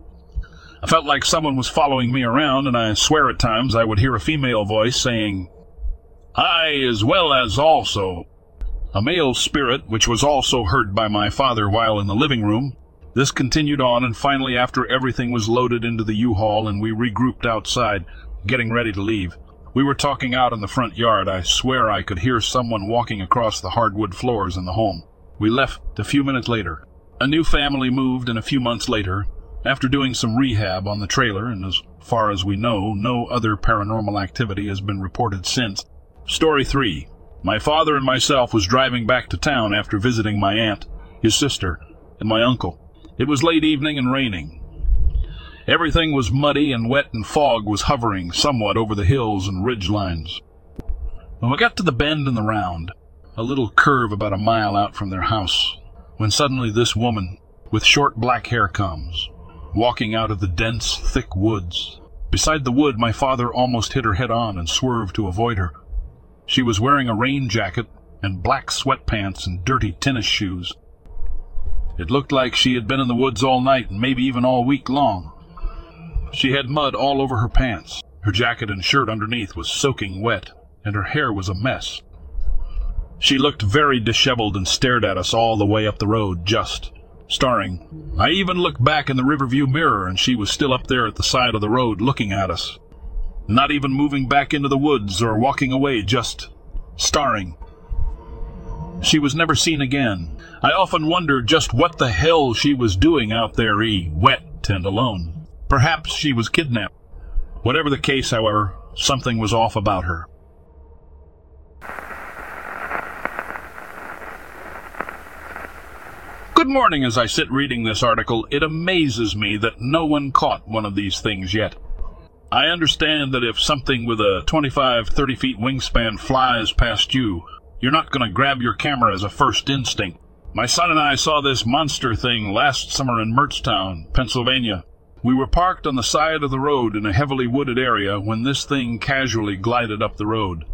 I 0.83 0.87
felt 0.87 1.05
like 1.05 1.25
someone 1.25 1.55
was 1.55 1.67
following 1.67 2.11
me 2.11 2.23
around, 2.23 2.67
and 2.67 2.77
I 2.77 2.93
swear 2.93 3.29
at 3.29 3.39
times 3.39 3.75
I 3.75 3.83
would 3.83 3.97
hear 3.97 4.13
a 4.13 4.19
female 4.19 4.65
voice 4.65 4.99
saying, 4.99 5.49
I 6.35 6.85
as 6.87 7.03
well 7.03 7.33
as 7.33 7.57
also. 7.57 8.27
A 8.93 9.01
male 9.01 9.33
spirit, 9.33 9.87
which 9.87 10.07
was 10.07 10.23
also 10.23 10.65
heard 10.65 10.93
by 10.93 11.07
my 11.07 11.29
father 11.29 11.69
while 11.69 11.99
in 11.99 12.07
the 12.07 12.15
living 12.15 12.43
room. 12.43 12.75
This 13.13 13.31
continued 13.31 13.79
on, 13.79 14.03
and 14.03 14.15
finally, 14.15 14.57
after 14.57 14.85
everything 14.85 15.31
was 15.31 15.49
loaded 15.49 15.85
into 15.85 16.03
the 16.03 16.15
U-Haul 16.15 16.67
and 16.67 16.81
we 16.81 16.91
regrouped 16.91 17.45
outside, 17.45 18.05
getting 18.45 18.71
ready 18.71 18.91
to 18.91 19.01
leave, 19.01 19.37
we 19.73 19.83
were 19.83 19.95
talking 19.95 20.35
out 20.35 20.53
in 20.53 20.61
the 20.61 20.67
front 20.67 20.97
yard. 20.97 21.27
I 21.27 21.41
swear 21.41 21.89
I 21.89 22.03
could 22.03 22.19
hear 22.19 22.41
someone 22.41 22.87
walking 22.87 23.21
across 23.21 23.59
the 23.61 23.71
hardwood 23.71 24.13
floors 24.13 24.57
in 24.57 24.65
the 24.65 24.73
home. 24.73 25.03
We 25.37 25.49
left 25.49 25.99
a 25.99 26.03
few 26.03 26.23
minutes 26.23 26.47
later. 26.47 26.85
A 27.19 27.27
new 27.27 27.43
family 27.43 27.89
moved, 27.89 28.29
and 28.29 28.39
a 28.39 28.43
few 28.43 28.59
months 28.59 28.87
later, 28.87 29.25
after 29.65 29.87
doing 29.87 30.13
some 30.13 30.37
rehab 30.37 30.87
on 30.87 30.99
the 30.99 31.07
trailer, 31.07 31.47
and 31.47 31.65
as 31.65 31.81
far 31.99 32.31
as 32.31 32.45
we 32.45 32.55
know, 32.55 32.93
no 32.93 33.25
other 33.25 33.57
paranormal 33.57 34.21
activity 34.21 34.67
has 34.67 34.79
been 34.79 35.01
reported 35.01 35.45
since. 35.45 35.83
Story 36.27 36.63
3. 36.63 37.07
My 37.43 37.59
father 37.59 37.95
and 37.95 38.05
myself 38.05 38.53
was 38.53 38.65
driving 38.65 39.05
back 39.05 39.29
to 39.29 39.37
town 39.37 39.73
after 39.73 39.99
visiting 39.99 40.39
my 40.39 40.53
aunt, 40.53 40.85
his 41.21 41.35
sister, 41.35 41.79
and 42.19 42.29
my 42.29 42.41
uncle. 42.41 42.79
It 43.17 43.27
was 43.27 43.43
late 43.43 43.63
evening 43.63 43.97
and 43.97 44.11
raining. 44.11 44.61
Everything 45.67 46.11
was 46.11 46.31
muddy 46.31 46.71
and 46.71 46.89
wet, 46.89 47.07
and 47.13 47.25
fog 47.25 47.65
was 47.65 47.83
hovering 47.83 48.31
somewhat 48.31 48.77
over 48.77 48.95
the 48.95 49.05
hills 49.05 49.47
and 49.47 49.65
ridge 49.65 49.89
lines. 49.89 50.41
When 51.39 51.51
we 51.51 51.57
got 51.57 51.75
to 51.77 51.83
the 51.83 51.91
bend 51.91 52.27
in 52.27 52.35
the 52.35 52.41
round, 52.41 52.91
a 53.37 53.43
little 53.43 53.69
curve 53.69 54.11
about 54.11 54.33
a 54.33 54.37
mile 54.37 54.77
out 54.77 54.95
from 54.95 55.09
their 55.09 55.23
house, 55.23 55.77
when 56.17 56.31
suddenly 56.31 56.71
this 56.71 56.95
woman, 56.95 57.37
with 57.69 57.83
short 57.83 58.15
black 58.15 58.47
hair, 58.47 58.67
comes, 58.67 59.29
walking 59.75 60.15
out 60.15 60.31
of 60.31 60.39
the 60.39 60.47
dense, 60.47 60.97
thick 60.97 61.35
woods. 61.35 61.99
Beside 62.31 62.63
the 62.63 62.71
wood, 62.71 62.97
my 62.97 63.11
father 63.11 63.53
almost 63.53 63.93
hit 63.93 64.05
her 64.05 64.13
head 64.13 64.31
on 64.31 64.57
and 64.57 64.69
swerved 64.69 65.15
to 65.15 65.27
avoid 65.27 65.57
her. 65.57 65.73
She 66.45 66.61
was 66.61 66.79
wearing 66.79 67.09
a 67.09 67.15
rain 67.15 67.49
jacket 67.49 67.87
and 68.21 68.41
black 68.41 68.67
sweatpants 68.67 69.45
and 69.45 69.65
dirty 69.65 69.91
tennis 69.91 70.25
shoes. 70.25 70.71
It 71.97 72.11
looked 72.11 72.31
like 72.31 72.55
she 72.55 72.75
had 72.75 72.87
been 72.87 72.99
in 72.99 73.07
the 73.07 73.15
woods 73.15 73.43
all 73.43 73.61
night 73.61 73.89
and 73.89 73.99
maybe 73.99 74.23
even 74.23 74.45
all 74.45 74.65
week 74.65 74.87
long. 74.87 75.31
She 76.33 76.51
had 76.51 76.69
mud 76.69 76.95
all 76.95 77.21
over 77.21 77.37
her 77.37 77.49
pants. 77.49 78.01
Her 78.21 78.31
jacket 78.31 78.69
and 78.69 78.83
shirt 78.83 79.09
underneath 79.09 79.55
was 79.55 79.69
soaking 79.69 80.21
wet, 80.21 80.51
and 80.83 80.95
her 80.95 81.03
hair 81.03 81.31
was 81.31 81.47
a 81.47 81.53
mess. 81.53 82.01
She 83.19 83.37
looked 83.37 83.61
very 83.61 83.99
disheveled 83.99 84.55
and 84.55 84.67
stared 84.67 85.05
at 85.05 85.17
us 85.17 85.33
all 85.33 85.57
the 85.57 85.65
way 85.65 85.87
up 85.87 85.99
the 85.99 86.07
road, 86.07 86.45
just 86.45 86.91
staring. 87.27 88.13
I 88.19 88.29
even 88.29 88.57
looked 88.57 88.83
back 88.83 89.09
in 89.09 89.17
the 89.17 89.23
riverview 89.23 89.67
mirror, 89.67 90.07
and 90.07 90.19
she 90.19 90.35
was 90.35 90.51
still 90.51 90.73
up 90.73 90.87
there 90.87 91.07
at 91.07 91.15
the 91.15 91.23
side 91.23 91.55
of 91.55 91.61
the 91.61 91.69
road 91.69 92.01
looking 92.01 92.31
at 92.31 92.51
us. 92.51 92.77
Not 93.47 93.71
even 93.71 93.91
moving 93.91 94.27
back 94.27 94.53
into 94.53 94.69
the 94.69 94.77
woods 94.77 95.21
or 95.21 95.37
walking 95.37 95.71
away, 95.71 96.01
just 96.01 96.49
staring. 96.97 97.55
She 99.01 99.19
was 99.19 99.35
never 99.35 99.55
seen 99.55 99.81
again. 99.81 100.37
I 100.61 100.71
often 100.71 101.07
wondered 101.07 101.47
just 101.47 101.73
what 101.73 101.97
the 101.97 102.11
hell 102.11 102.53
she 102.53 102.73
was 102.73 102.95
doing 102.95 103.31
out 103.31 103.53
there, 103.53 103.81
e 103.81 104.09
wet 104.13 104.67
and 104.69 104.85
alone. 104.85 105.47
Perhaps 105.69 106.13
she 106.13 106.33
was 106.33 106.49
kidnapped. 106.49 106.95
Whatever 107.61 107.89
the 107.89 107.97
case, 107.97 108.31
however, 108.31 108.73
something 108.95 109.37
was 109.37 109.53
off 109.53 109.75
about 109.75 110.05
her. 110.05 110.27
Good 116.65 116.73
morning. 116.73 117.03
As 117.05 117.15
I 117.15 117.27
sit 117.27 117.51
reading 117.51 117.83
this 117.83 118.01
article, 118.01 118.47
it 118.49 118.63
amazes 118.63 119.35
me 119.35 119.55
that 119.57 119.79
no 119.79 120.07
one 120.07 120.31
caught 120.31 120.67
one 120.67 120.83
of 120.83 120.95
these 120.95 121.21
things 121.21 121.53
yet. 121.53 121.75
I 122.51 122.65
understand 122.65 123.35
that 123.35 123.43
if 123.43 123.59
something 123.59 124.03
with 124.07 124.19
a 124.19 124.41
25, 124.47 125.09
30 125.09 125.35
feet 125.35 125.59
wingspan 125.59 126.19
flies 126.19 126.71
past 126.71 127.13
you, 127.13 127.43
you're 127.79 127.91
not 127.91 128.09
going 128.09 128.27
to 128.27 128.33
grab 128.33 128.63
your 128.63 128.73
camera 128.73 129.13
as 129.13 129.21
a 129.21 129.29
first 129.29 129.69
instinct. 129.69 130.19
My 130.55 130.65
son 130.65 130.89
and 130.89 130.99
I 130.99 131.13
saw 131.13 131.39
this 131.39 131.67
monster 131.67 132.15
thing 132.15 132.51
last 132.51 132.91
summer 132.91 133.21
in 133.21 133.35
Mertztown, 133.35 134.11
Pennsylvania. 134.15 134.85
We 135.21 135.35
were 135.35 135.45
parked 135.45 135.85
on 135.85 135.95
the 135.95 136.01
side 136.01 136.41
of 136.41 136.49
the 136.49 136.59
road 136.59 136.95
in 136.95 137.05
a 137.05 137.13
heavily 137.13 137.45
wooded 137.45 137.77
area 137.77 138.19
when 138.19 138.41
this 138.41 138.65
thing 138.65 138.97
casually 138.97 139.55
glided 139.55 140.01
up 140.01 140.17
the 140.17 140.25
road. 140.25 140.65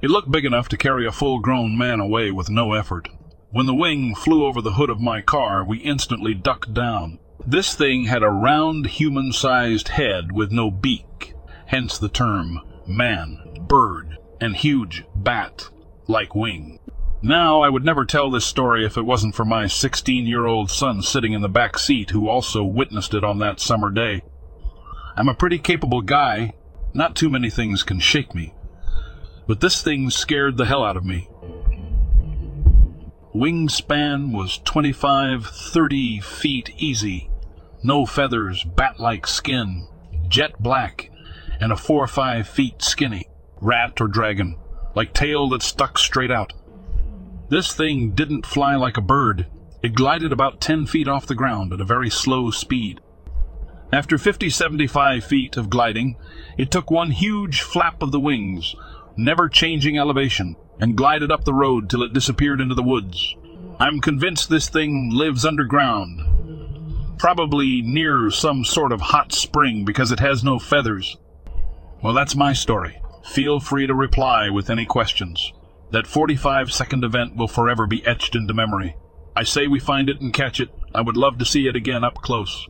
It 0.00 0.10
looked 0.10 0.30
big 0.30 0.44
enough 0.44 0.68
to 0.68 0.76
carry 0.76 1.04
a 1.04 1.10
full 1.10 1.40
grown 1.40 1.76
man 1.76 1.98
away 1.98 2.30
with 2.30 2.48
no 2.48 2.74
effort. 2.74 3.08
When 3.52 3.66
the 3.66 3.74
wing 3.74 4.14
flew 4.14 4.44
over 4.44 4.60
the 4.60 4.72
hood 4.72 4.90
of 4.90 5.00
my 5.00 5.20
car, 5.20 5.64
we 5.64 5.78
instantly 5.78 6.34
ducked 6.34 6.74
down. 6.74 7.20
This 7.46 7.74
thing 7.74 8.06
had 8.06 8.24
a 8.24 8.28
round 8.28 8.86
human 8.86 9.32
sized 9.32 9.88
head 9.88 10.32
with 10.32 10.50
no 10.50 10.70
beak, 10.70 11.34
hence 11.66 11.96
the 11.96 12.08
term 12.08 12.60
man, 12.88 13.38
bird, 13.68 14.18
and 14.40 14.56
huge 14.56 15.04
bat 15.14 15.68
like 16.08 16.34
wing. 16.34 16.80
Now, 17.22 17.60
I 17.60 17.68
would 17.68 17.84
never 17.84 18.04
tell 18.04 18.30
this 18.30 18.44
story 18.44 18.84
if 18.84 18.96
it 18.96 19.06
wasn't 19.06 19.34
for 19.34 19.44
my 19.44 19.68
16 19.68 20.26
year 20.26 20.44
old 20.44 20.70
son 20.70 21.00
sitting 21.00 21.32
in 21.32 21.42
the 21.42 21.48
back 21.48 21.78
seat 21.78 22.10
who 22.10 22.28
also 22.28 22.64
witnessed 22.64 23.14
it 23.14 23.24
on 23.24 23.38
that 23.38 23.60
summer 23.60 23.90
day. 23.90 24.22
I'm 25.16 25.28
a 25.28 25.34
pretty 25.34 25.58
capable 25.58 26.02
guy. 26.02 26.52
Not 26.92 27.14
too 27.14 27.30
many 27.30 27.48
things 27.48 27.82
can 27.82 28.00
shake 28.00 28.34
me. 28.34 28.54
But 29.46 29.60
this 29.60 29.82
thing 29.82 30.10
scared 30.10 30.56
the 30.56 30.66
hell 30.66 30.84
out 30.84 30.96
of 30.96 31.04
me. 31.04 31.28
Wingspan 33.36 34.32
was 34.32 34.62
25, 34.64 35.46
30 35.46 36.20
feet 36.20 36.70
easy. 36.78 37.28
No 37.82 38.06
feathers, 38.06 38.64
bat 38.64 38.98
like 38.98 39.26
skin, 39.26 39.86
jet 40.26 40.58
black, 40.58 41.10
and 41.60 41.70
a 41.70 41.76
4 41.76 42.04
or 42.04 42.06
5 42.06 42.48
feet 42.48 42.80
skinny. 42.80 43.28
Rat 43.60 44.00
or 44.00 44.08
dragon, 44.08 44.56
like 44.94 45.12
tail 45.12 45.50
that 45.50 45.60
stuck 45.60 45.98
straight 45.98 46.30
out. 46.30 46.54
This 47.50 47.74
thing 47.74 48.12
didn't 48.12 48.46
fly 48.46 48.74
like 48.74 48.96
a 48.96 49.02
bird. 49.02 49.46
It 49.82 49.94
glided 49.94 50.32
about 50.32 50.62
10 50.62 50.86
feet 50.86 51.06
off 51.06 51.26
the 51.26 51.34
ground 51.34 51.74
at 51.74 51.80
a 51.82 51.84
very 51.84 52.08
slow 52.08 52.50
speed. 52.50 53.02
After 53.92 54.16
50 54.16 54.48
75 54.48 55.22
feet 55.22 55.58
of 55.58 55.68
gliding, 55.68 56.16
it 56.56 56.70
took 56.70 56.90
one 56.90 57.10
huge 57.10 57.60
flap 57.60 58.02
of 58.02 58.12
the 58.12 58.20
wings, 58.20 58.74
never 59.16 59.48
changing 59.48 59.98
elevation, 59.98 60.56
and 60.80 60.96
glided 60.96 61.30
up 61.30 61.44
the 61.44 61.54
road 61.54 61.88
till 61.88 62.02
it 62.02 62.12
disappeared 62.12 62.60
into 62.60 62.74
the 62.74 62.82
woods. 62.82 63.34
I'm 63.78 64.00
convinced 64.00 64.48
this 64.48 64.68
thing 64.68 65.10
lives 65.12 65.44
underground. 65.44 67.18
Probably 67.18 67.82
near 67.82 68.30
some 68.30 68.64
sort 68.64 68.92
of 68.92 69.00
hot 69.00 69.32
spring 69.32 69.84
because 69.84 70.12
it 70.12 70.20
has 70.20 70.44
no 70.44 70.58
feathers. 70.58 71.16
Well, 72.02 72.14
that's 72.14 72.36
my 72.36 72.52
story. 72.52 73.00
Feel 73.24 73.58
free 73.60 73.86
to 73.86 73.94
reply 73.94 74.50
with 74.50 74.70
any 74.70 74.86
questions. 74.86 75.52
That 75.90 76.06
45 76.06 76.72
second 76.72 77.04
event 77.04 77.36
will 77.36 77.48
forever 77.48 77.86
be 77.86 78.06
etched 78.06 78.34
into 78.34 78.54
memory. 78.54 78.96
I 79.34 79.42
say 79.42 79.66
we 79.66 79.78
find 79.78 80.08
it 80.08 80.20
and 80.20 80.32
catch 80.32 80.60
it. 80.60 80.70
I 80.94 81.00
would 81.00 81.16
love 81.16 81.38
to 81.38 81.44
see 81.44 81.66
it 81.66 81.76
again 81.76 82.04
up 82.04 82.16
close. 82.16 82.68